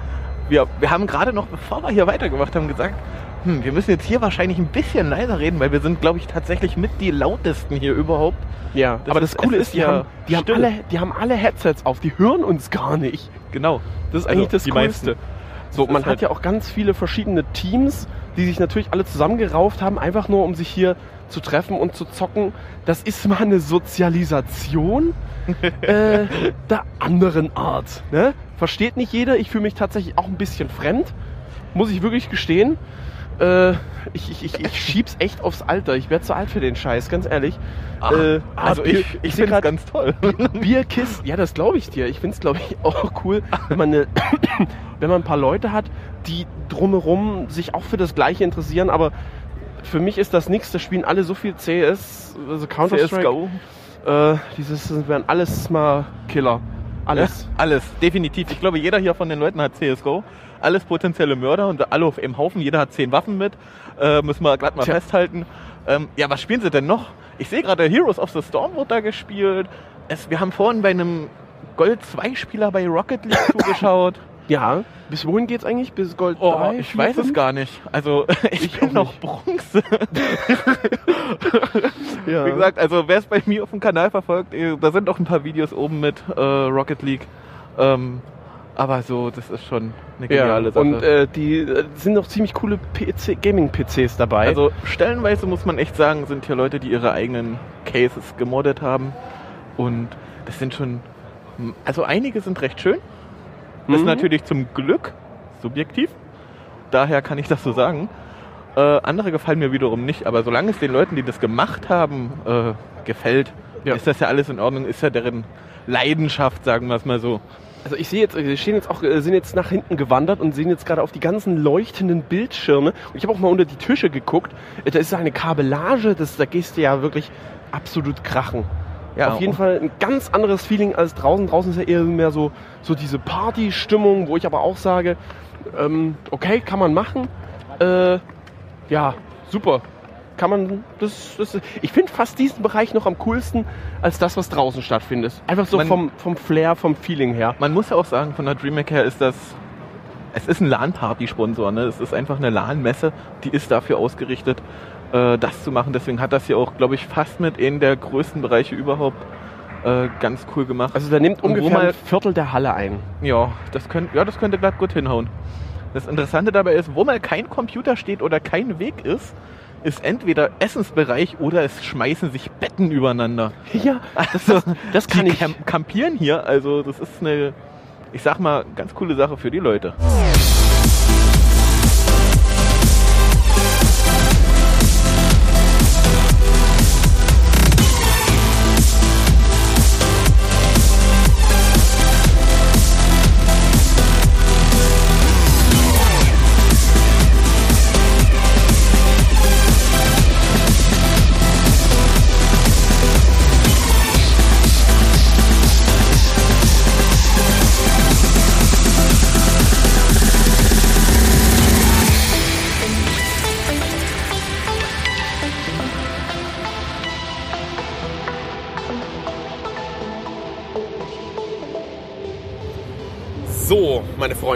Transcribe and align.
wir, 0.50 0.68
wir 0.80 0.90
haben 0.90 1.06
gerade 1.08 1.32
noch, 1.34 1.46
bevor 1.48 1.82
wir 1.84 1.90
hier 1.90 2.08
weitergemacht 2.08 2.56
haben, 2.56 2.68
gesagt, 2.68 2.96
hm, 3.44 3.64
wir 3.64 3.72
müssen 3.72 3.92
jetzt 3.92 4.06
hier 4.06 4.22
wahrscheinlich 4.22 4.58
ein 4.58 4.68
bisschen 4.68 5.10
leiser 5.10 5.40
reden, 5.40 5.60
weil 5.60 5.72
wir 5.72 5.80
sind, 5.82 6.02
glaube 6.02 6.20
ich, 6.20 6.28
tatsächlich 6.28 6.78
mit 6.78 6.92
die 7.00 7.12
lautesten 7.12 7.76
hier 7.76 7.94
überhaupt. 7.94 8.38
Ja, 8.74 9.00
Das 9.04 9.10
aber 9.12 9.20
das 9.22 9.36
Coole 9.38 9.58
ist, 9.58 9.74
die, 9.74 9.80
ja 9.80 9.88
haben, 9.88 10.08
die, 10.28 10.36
haben 10.38 10.46
alle, 10.54 10.72
die 10.92 11.00
haben 11.00 11.12
alle 11.12 11.36
Headsets 11.36 11.86
auf, 11.86 12.00
die 12.00 12.14
hören 12.18 12.44
uns 12.44 12.70
gar 12.70 12.98
nicht. 12.98 13.30
Genau. 13.52 13.82
Das 14.12 14.22
ist 14.22 14.28
Also, 14.28 14.40
eigentlich 14.40 14.52
das 14.52 14.64
die 14.64 14.72
Coolste. 14.72 15.06
meisten. 15.12 15.26
So, 15.72 15.86
Das 15.86 15.94
man 15.94 16.02
hat 16.04 16.10
halt- 16.10 16.22
ja 16.22 16.30
auch 16.30 16.42
ganz 16.42 16.70
viele 16.70 16.94
verschiedene 16.94 17.44
Teams, 17.54 18.08
die 18.38 18.46
sich 18.46 18.60
natürlich 18.60 18.90
alle 18.92 19.06
zusammengerauft 19.06 19.82
haben, 19.82 19.98
einfach 20.00 20.28
nur 20.30 20.44
um 20.44 20.54
sich 20.56 20.68
hier 20.68 20.96
zu 21.30 21.40
treffen 21.42 21.78
und 21.78 21.96
zu 21.96 22.06
zocken, 22.06 22.54
das 22.86 23.04
ist 23.04 23.28
mal 23.28 23.38
eine 23.38 23.60
Sozialisation 23.60 25.14
äh, 25.82 26.26
der 26.70 26.84
anderen 27.00 27.56
Art. 27.56 28.04
Ne? 28.12 28.34
Versteht 28.58 28.98
nicht 28.98 29.14
jeder. 29.14 29.38
Ich 29.38 29.50
fühle 29.50 29.64
mich 29.64 29.74
tatsächlich 29.74 30.18
auch 30.18 30.26
ein 30.26 30.36
bisschen 30.38 30.70
fremd, 30.70 31.14
muss 31.74 31.90
ich 31.92 32.02
wirklich 32.02 32.30
gestehen. 32.30 32.78
Äh, 33.40 33.72
ich, 34.14 34.32
ich, 34.32 34.44
ich, 34.44 34.60
ich 34.66 34.80
schieb's 34.82 35.16
echt 35.20 35.42
aufs 35.42 35.62
Alter. 35.62 35.96
Ich 35.96 36.10
werde 36.10 36.26
zu 36.26 36.34
alt 36.36 36.50
für 36.50 36.60
den 36.60 36.76
Scheiß, 36.76 37.10
ganz 37.10 37.26
ehrlich. 37.26 37.58
Ach, 38.02 38.12
äh, 38.12 38.42
also 38.56 38.84
Bier- 38.84 39.00
ich, 39.00 39.20
ich 39.22 39.36
finde 39.36 39.62
ganz 39.62 39.86
toll. 39.86 40.14
Bierkisten, 40.54 41.26
ja, 41.26 41.36
das 41.36 41.54
glaube 41.54 41.78
ich 41.78 41.90
dir. 41.90 42.08
Ich 42.08 42.20
finde 42.20 42.34
es, 42.34 42.40
glaube 42.40 42.60
ich, 42.60 42.78
auch 42.84 43.24
cool, 43.24 43.42
wenn 43.70 43.78
man, 43.78 43.90
eine, 43.94 44.08
wenn 45.00 45.10
man 45.10 45.22
ein 45.22 45.26
paar 45.26 45.38
Leute 45.38 45.72
hat, 45.72 45.86
die 46.28 46.46
drumherum 46.70 47.50
sich 47.50 47.74
auch 47.74 47.84
für 47.84 47.98
das 47.98 48.16
Gleiche 48.16 48.44
interessieren, 48.44 48.90
aber 48.90 49.12
für 49.84 50.00
mich 50.00 50.18
ist 50.18 50.34
das 50.34 50.50
nichts. 50.50 50.72
Da 50.72 50.80
spielen 50.80 51.06
alle 51.06 51.24
so 51.24 51.34
viel 51.34 51.54
CS, 51.54 52.36
also 52.50 52.68
Counter-Strike. 52.68 53.22
CSGO. 53.22 53.50
Äh, 54.06 54.38
dieses 54.58 54.88
das 54.88 55.08
wären 55.08 55.24
alles 55.28 55.70
mal 55.70 56.06
Killer. 56.28 56.60
Alles. 57.06 57.44
Ja, 57.44 57.50
alles, 57.58 57.84
definitiv. 58.02 58.52
Ich 58.52 58.60
glaube, 58.60 58.78
jeder 58.80 59.00
hier 59.00 59.14
von 59.14 59.30
den 59.30 59.40
Leuten 59.40 59.62
hat 59.62 59.76
CSGO. 59.76 60.24
Alles 60.62 60.84
potenzielle 60.84 61.36
Mörder 61.36 61.68
und 61.68 61.92
alle 61.92 62.06
auf 62.06 62.18
einem 62.20 62.38
Haufen. 62.38 62.62
Jeder 62.62 62.80
hat 62.80 62.94
zehn 62.94 63.12
Waffen 63.12 63.38
mit. 63.38 63.54
Äh, 64.00 64.22
müssen 64.22 64.44
wir 64.44 64.58
glatt 64.58 64.76
mal 64.76 64.84
Tja. 64.84 64.96
festhalten. 64.96 65.46
Ähm, 65.88 66.08
ja, 66.16 66.30
was 66.30 66.42
spielen 66.42 66.62
sie 66.62 66.70
denn 66.70 66.86
noch? 66.88 67.08
Ich 67.38 67.48
sehe 67.50 67.62
gerade 67.62 67.84
Heroes 67.88 68.20
of 68.20 68.32
the 68.32 68.42
Storm 68.42 68.76
wird 68.76 68.92
da 68.92 69.00
gespielt. 69.00 69.68
Es, 70.10 70.30
wir 70.30 70.40
haben 70.40 70.52
vorhin 70.52 70.82
bei 70.82 70.90
einem 70.90 71.28
Gold 71.78 72.04
2 72.06 72.36
Spieler 72.36 72.72
bei 72.72 72.88
Rocket 72.88 73.24
League 73.26 73.38
zugeschaut. 73.52 74.16
Ja. 74.50 74.84
Bis 75.10 75.26
wohin 75.26 75.48
geht's 75.48 75.64
eigentlich? 75.64 75.94
Bis 75.94 76.18
Gold 76.18 76.38
Oh, 76.40 76.52
3, 76.54 76.80
ich 76.80 76.88
4, 76.92 76.98
weiß 77.00 77.18
es 77.18 77.24
5? 77.28 77.34
gar 77.34 77.52
nicht. 77.54 77.72
Also 77.92 78.26
ich, 78.52 78.66
Ich 78.66 78.80
bin 78.80 78.94
noch 78.94 79.08
nicht. 79.12 79.22
Bronze. 79.22 79.84
Ja. 82.26 82.46
Wie 82.46 82.52
gesagt, 82.52 82.78
also 82.78 83.08
wer 83.08 83.18
es 83.18 83.26
bei 83.26 83.42
mir 83.46 83.64
auf 83.64 83.72
dem 83.72 83.80
Kanal 83.80 84.12
verfolgt, 84.12 84.54
eh, 84.54 84.76
da 84.80 84.92
sind 84.92 85.10
auch 85.10 85.18
ein 85.20 85.26
paar 85.26 85.44
Videos 85.44 85.74
oben 85.74 86.00
mit 86.00 86.16
äh, 86.36 86.40
Rocket 86.42 87.02
League. 87.02 87.26
Ähm, 87.78 88.22
aber 88.80 89.02
so, 89.02 89.30
das 89.30 89.50
ist 89.50 89.66
schon 89.66 89.94
eine 90.20 90.34
ja. 90.34 90.44
geniale 90.44 90.72
Sache. 90.72 90.80
Und 90.80 91.04
äh, 91.04 91.28
die 91.28 91.58
äh, 91.60 91.84
sind 91.96 92.14
noch 92.14 92.28
ziemlich 92.28 92.54
coole 92.54 92.80
PC, 92.94 93.42
Gaming-PCs 93.42 94.16
dabei. 94.16 94.48
also 94.48 94.72
stellenweise 94.86 95.46
muss 95.48 95.66
man 95.66 95.78
echt 95.78 95.98
sagen, 95.98 96.26
sind 96.28 96.46
hier 96.46 96.56
Leute, 96.56 96.80
die 96.80 96.90
ihre 96.90 97.12
eigenen 97.12 97.60
Cases 97.84 98.36
gemoddet 98.38 98.82
haben. 98.82 99.12
Und 99.76 100.08
das 100.46 100.60
sind 100.60 100.74
schon, 100.74 101.02
also 101.84 102.04
einige 102.04 102.40
sind 102.40 102.62
recht 102.62 102.80
schön. 102.80 103.00
Das 103.88 103.98
ist 103.98 104.02
Mhm. 104.04 104.08
natürlich 104.08 104.46
zum 104.46 104.68
Glück 104.74 105.14
subjektiv. 105.62 106.10
Daher 106.90 107.22
kann 107.22 107.38
ich 107.38 107.50
das 107.50 107.62
so 107.62 107.74
sagen. 107.74 108.08
Äh, 108.78 108.80
andere 108.80 109.32
gefallen 109.32 109.60
mir 109.60 109.74
wiederum 109.74 110.06
nicht. 110.06 110.26
Aber 110.26 110.44
solange 110.44 110.72
es 110.72 110.80
den 110.80 110.94
Leuten, 110.94 111.18
die 111.18 111.24
das 111.24 111.42
gemacht 111.42 111.90
haben, 111.90 112.32
äh, 112.46 112.72
gefällt, 113.04 113.52
Ja. 113.84 113.94
ist 113.96 114.08
das 114.08 114.22
ja 114.22 114.28
alles 114.28 114.48
in 114.48 114.58
Ordnung. 114.62 114.86
Ist 114.86 115.02
ja 115.04 115.10
deren 115.10 115.44
Leidenschaft, 115.86 116.64
sagen 116.64 116.88
wir 116.88 116.96
es 116.96 117.04
mal 117.04 117.20
so. 117.20 117.42
Also 117.84 117.96
ich 117.96 118.10
sehe 118.10 118.20
jetzt, 118.20 118.36
wir 118.36 118.58
stehen 118.58 118.76
jetzt 118.76 118.90
auch, 118.90 119.04
äh, 119.04 119.22
sind 119.22 119.34
jetzt 119.34 119.56
nach 119.56 119.70
hinten 119.70 119.96
gewandert 119.98 120.42
und 120.42 120.54
sehen 120.54 120.70
jetzt 120.70 120.86
gerade 120.86 121.02
auf 121.02 121.12
die 121.12 121.20
ganzen 121.20 121.58
leuchtenden 121.58 122.22
Bildschirme. 122.22 122.90
Und 122.92 123.16
ich 123.16 123.24
habe 123.24 123.34
auch 123.34 123.40
mal 123.40 123.48
unter 123.48 123.66
die 123.66 123.78
Tische 123.78 124.10
geguckt. 124.10 124.54
Äh, 124.86 124.92
Da 124.92 125.00
ist 125.00 125.14
eine 125.14 125.32
Kabellage, 125.32 126.16
das, 126.16 126.36
da 126.38 126.46
gehst 126.46 126.78
du 126.78 126.82
ja 126.82 127.02
wirklich 127.02 127.32
absolut 127.72 128.24
krachen. 128.24 128.66
Ja, 129.16 129.34
auf 129.34 129.42
jeden 129.42 129.54
Fall 129.54 129.80
ein 129.82 129.92
ganz 130.00 130.30
anderes 130.30 130.66
Feeling 130.66 130.96
als 130.96 131.14
draußen. 131.14 131.48
Draußen 131.48 131.72
ist 131.72 131.78
ja 131.78 131.84
eher 131.84 132.04
mehr 132.04 132.32
so, 132.32 132.52
so 132.82 132.96
diese 132.96 133.20
Party-Stimmung, 133.20 134.28
wo 134.28 134.38
ich 134.38 134.46
aber 134.46 134.62
auch 134.62 134.78
sage, 134.78 135.18
ähm, 135.78 136.16
okay, 136.32 136.62
kann 136.62 136.80
man 136.80 136.94
machen. 136.94 137.28
Äh, 137.80 138.20
ja, 138.90 139.16
super. 139.50 139.82
Kann 140.40 140.50
man, 140.50 140.84
das, 141.00 141.36
das 141.38 141.60
ich 141.82 141.92
finde 141.92 142.12
fast 142.12 142.40
diesen 142.40 142.64
Bereich 142.64 142.94
noch 142.94 143.06
am 143.06 143.18
coolsten 143.20 143.66
als 144.02 144.20
das, 144.20 144.38
was 144.38 144.48
draußen 144.48 144.82
stattfindet. 144.82 145.34
Einfach 145.48 145.66
so 145.68 145.76
Man- 145.78 145.88
vom, 145.88 146.12
vom 146.16 146.38
Flair, 146.38 146.76
vom 146.78 146.96
Feeling 146.96 147.34
her. 147.34 147.56
Man 147.60 147.74
muss 147.74 147.90
ja 147.90 147.98
auch 147.98 148.06
sagen, 148.06 148.34
von 148.34 148.46
der 148.46 148.56
DreamHack 148.56 148.90
her 148.92 149.04
ist 149.04 149.20
das, 149.20 149.36
es 150.34 150.48
ist 150.48 150.62
ein 150.62 150.68
LAN-Party-Sponsor, 150.68 151.72
ne? 151.74 151.82
Es 151.82 152.00
ist 152.00 152.14
einfach 152.14 152.38
eine 152.38 152.50
LAN-Messe, 152.52 153.12
die 153.44 153.50
ist 153.50 153.70
dafür 153.70 153.98
ausgerichtet, 153.98 154.62
äh, 155.12 155.38
das 155.38 155.64
zu 155.66 155.72
machen. 155.74 155.92
Deswegen 155.92 156.22
hat 156.22 156.32
das 156.32 156.46
hier 156.48 156.58
auch, 156.58 156.78
glaube 156.78 156.96
ich, 156.96 157.06
fast 157.06 157.42
mit 157.42 157.58
in 157.58 157.82
der 157.82 157.98
größten 157.98 158.42
Bereiche 158.42 158.76
überhaupt 158.76 159.18
äh, 159.84 160.08
ganz 160.22 160.46
cool 160.56 160.66
gemacht. 160.66 160.92
Also 160.96 161.10
der 161.10 161.20
nimmt 161.20 161.44
ungefähr 161.44 161.70
mal- 161.72 161.88
ein 161.88 161.94
Viertel 162.06 162.34
der 162.34 162.54
Halle 162.54 162.74
ein. 162.74 163.00
Ja, 163.22 163.52
das 163.74 163.90
könnte, 163.90 164.16
ja, 164.16 164.24
das 164.24 164.40
könnte 164.40 164.58
glatt 164.58 164.78
gut 164.78 164.94
hinhauen. 164.94 165.28
Das 165.94 166.08
Interessante 166.08 166.52
dabei 166.54 166.76
ist, 166.76 166.96
wo 166.96 167.04
mal 167.04 167.20
kein 167.20 167.50
Computer 167.50 167.98
steht 167.98 168.22
oder 168.22 168.40
kein 168.40 168.78
Weg 168.80 169.04
ist, 169.04 169.34
ist 169.84 170.04
entweder 170.04 170.50
Essensbereich 170.60 171.40
oder 171.40 171.64
es 171.64 171.84
schmeißen 171.84 172.32
sich 172.32 172.50
Betten 172.52 172.92
übereinander. 172.92 173.52
Ja, 173.74 174.02
Also, 174.16 174.62
das 174.94 175.08
kann 175.08 175.26
die 175.26 175.32
ich. 175.32 175.40
camp 175.40 175.66
campieren 175.66 176.18
hier, 176.18 176.46
also 176.46 176.84
das 176.84 177.00
ist 177.00 177.22
eine, 177.22 177.54
ich 178.14 178.22
sag 178.22 178.40
mal, 178.40 178.66
ganz 178.76 178.94
coole 178.94 179.16
Sache 179.16 179.38
für 179.38 179.52
die 179.52 179.60
Leute. 179.60 179.94